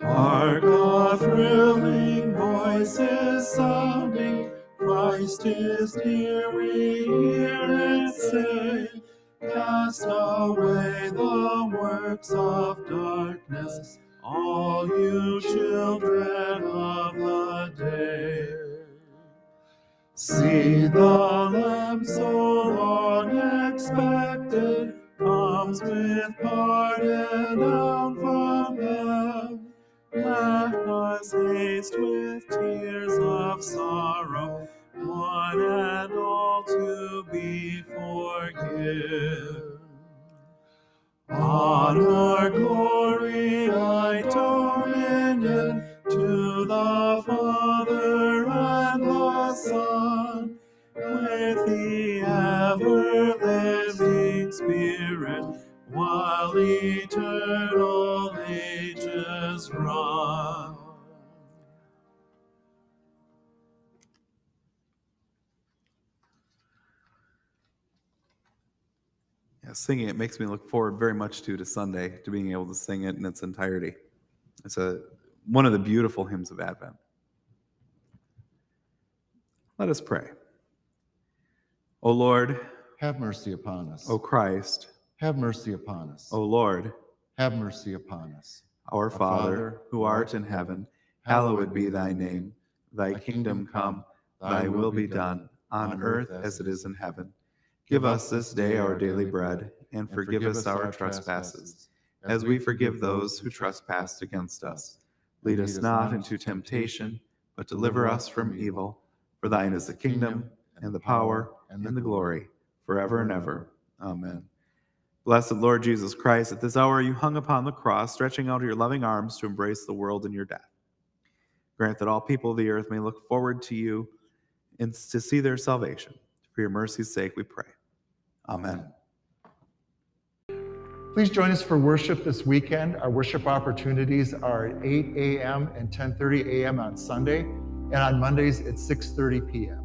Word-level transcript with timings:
Hark, 0.00 0.62
a 0.62 1.18
thrilling 1.18 2.32
voice 2.36 2.96
is 3.00 3.48
sounding. 3.54 4.52
Christ 4.78 5.46
is 5.46 5.96
near, 6.04 6.56
we 6.56 7.06
hear 7.06 8.06
it 8.06 8.14
say. 8.14 8.88
Cast 9.52 10.04
away 10.04 11.10
the 11.12 11.76
works 11.76 12.30
of 12.30 12.88
darkness, 12.88 13.98
all 14.24 14.88
you 14.88 15.40
children 15.42 16.64
of 16.64 17.14
the 17.16 17.72
day. 17.76 18.48
See 20.14 20.88
the 20.88 21.00
Lamb 21.00 22.04
so 22.04 22.30
long 22.30 23.36
expected 23.72 24.94
comes 25.18 25.82
with 25.82 26.34
pardon 26.42 27.60
down 27.60 28.16
from 28.16 28.78
heaven. 28.82 29.72
Jesus 30.14 31.32
haste 31.32 31.98
with 31.98 32.48
tears 32.48 33.18
of 33.20 33.62
sorrow, 33.64 34.68
one 34.94 35.60
and 35.60 36.12
all 36.14 36.64
to 36.64 37.24
be 37.32 37.82
forgiven. 37.82 39.73
Honor, 41.30 42.50
glory, 42.50 43.68
dominion 44.30 45.82
to 46.10 46.64
the 46.66 47.22
Father 47.26 48.46
and 48.46 49.02
the 49.02 49.54
Son, 49.54 50.58
with 50.94 51.66
the 51.66 52.20
ever 52.26 53.36
living 53.44 54.52
Spirit, 54.52 55.44
while 55.92 56.52
eternal 56.56 58.36
ages 58.46 59.70
run. 59.72 60.63
Singing 69.76 70.08
it 70.08 70.16
makes 70.16 70.38
me 70.40 70.46
look 70.46 70.68
forward 70.68 70.98
very 70.98 71.14
much 71.14 71.42
to 71.42 71.56
to 71.56 71.64
Sunday 71.64 72.18
to 72.24 72.30
being 72.30 72.52
able 72.52 72.66
to 72.66 72.74
sing 72.74 73.04
it 73.04 73.16
in 73.16 73.24
its 73.24 73.42
entirety. 73.42 73.94
It's 74.64 74.76
a 74.76 75.00
one 75.46 75.66
of 75.66 75.72
the 75.72 75.78
beautiful 75.78 76.24
hymns 76.24 76.50
of 76.50 76.60
Advent. 76.60 76.94
Let 79.78 79.88
us 79.88 80.00
pray. 80.00 80.28
O 82.02 82.10
Lord, 82.12 82.60
Have 83.00 83.18
mercy 83.18 83.52
upon 83.52 83.90
us. 83.90 84.08
O 84.08 84.18
Christ, 84.18 84.88
Have 85.16 85.36
mercy 85.36 85.72
upon 85.72 86.10
us. 86.10 86.28
O 86.32 86.42
Lord, 86.42 86.92
Have 87.38 87.54
mercy 87.56 87.94
upon 87.94 88.34
us. 88.34 88.62
our 88.92 89.04
Our 89.04 89.10
Father, 89.10 89.18
Father, 89.18 89.80
who 89.90 90.04
art 90.04 90.34
in 90.34 90.44
heaven, 90.44 90.86
hallowed 91.22 91.74
be 91.74 91.88
thy 91.88 92.12
name. 92.12 92.52
Thy 92.92 93.14
kingdom 93.14 93.66
come, 93.66 94.04
thy 94.40 94.68
will 94.68 94.92
be 94.92 95.06
done, 95.06 95.48
on 95.70 96.00
earth 96.02 96.30
as 96.30 96.60
it 96.60 96.68
is 96.68 96.84
in 96.84 96.94
heaven. 96.94 97.32
Give 97.86 98.04
us 98.06 98.30
this 98.30 98.52
day 98.54 98.78
our 98.78 98.96
daily 98.96 99.26
bread, 99.26 99.70
and 99.92 100.10
forgive 100.10 100.44
us 100.44 100.66
our 100.66 100.90
trespasses, 100.90 101.88
as 102.24 102.44
we 102.44 102.58
forgive 102.58 102.98
those 102.98 103.38
who 103.38 103.50
trespass 103.50 104.22
against 104.22 104.64
us. 104.64 104.98
Lead 105.42 105.60
us 105.60 105.76
not 105.76 106.14
into 106.14 106.38
temptation, 106.38 107.20
but 107.56 107.68
deliver 107.68 108.08
us 108.08 108.26
from 108.26 108.58
evil. 108.58 109.00
For 109.40 109.50
thine 109.50 109.74
is 109.74 109.86
the 109.86 109.94
kingdom, 109.94 110.50
and 110.80 110.94
the 110.94 111.00
power, 111.00 111.52
and 111.68 111.84
the 111.84 112.00
glory, 112.00 112.48
forever 112.86 113.20
and 113.20 113.30
ever. 113.30 113.68
Amen. 114.00 114.42
Blessed 115.24 115.52
Lord 115.52 115.82
Jesus 115.82 116.14
Christ, 116.14 116.52
at 116.52 116.60
this 116.62 116.78
hour 116.78 117.02
you 117.02 117.12
hung 117.12 117.36
upon 117.36 117.64
the 117.64 117.72
cross, 117.72 118.14
stretching 118.14 118.48
out 118.48 118.62
your 118.62 118.74
loving 118.74 119.04
arms 119.04 119.36
to 119.38 119.46
embrace 119.46 119.84
the 119.84 119.92
world 119.92 120.24
in 120.24 120.32
your 120.32 120.46
death. 120.46 120.70
Grant 121.76 121.98
that 121.98 122.08
all 122.08 122.20
people 122.20 122.52
of 122.52 122.56
the 122.56 122.70
earth 122.70 122.90
may 122.90 122.98
look 122.98 123.28
forward 123.28 123.60
to 123.62 123.74
you 123.74 124.08
and 124.78 124.94
to 124.94 125.20
see 125.20 125.40
their 125.40 125.56
salvation. 125.56 126.14
For 126.54 126.60
your 126.60 126.70
mercy's 126.70 127.12
sake, 127.12 127.32
we 127.36 127.42
pray. 127.42 127.66
Amen. 128.48 128.84
Please 131.14 131.30
join 131.30 131.50
us 131.50 131.62
for 131.62 131.78
worship 131.78 132.24
this 132.24 132.46
weekend. 132.46 132.96
Our 132.96 133.10
worship 133.10 133.46
opportunities 133.46 134.34
are 134.34 134.66
at 134.66 134.84
8 134.84 135.16
a.m. 135.16 135.68
and 135.76 135.90
10:30 135.90 136.46
a.m. 136.46 136.80
on 136.80 136.96
Sunday, 136.96 137.40
and 137.40 137.94
on 137.94 138.18
Mondays 138.18 138.60
at 138.60 138.74
6:30 138.74 139.52
p.m. 139.52 139.83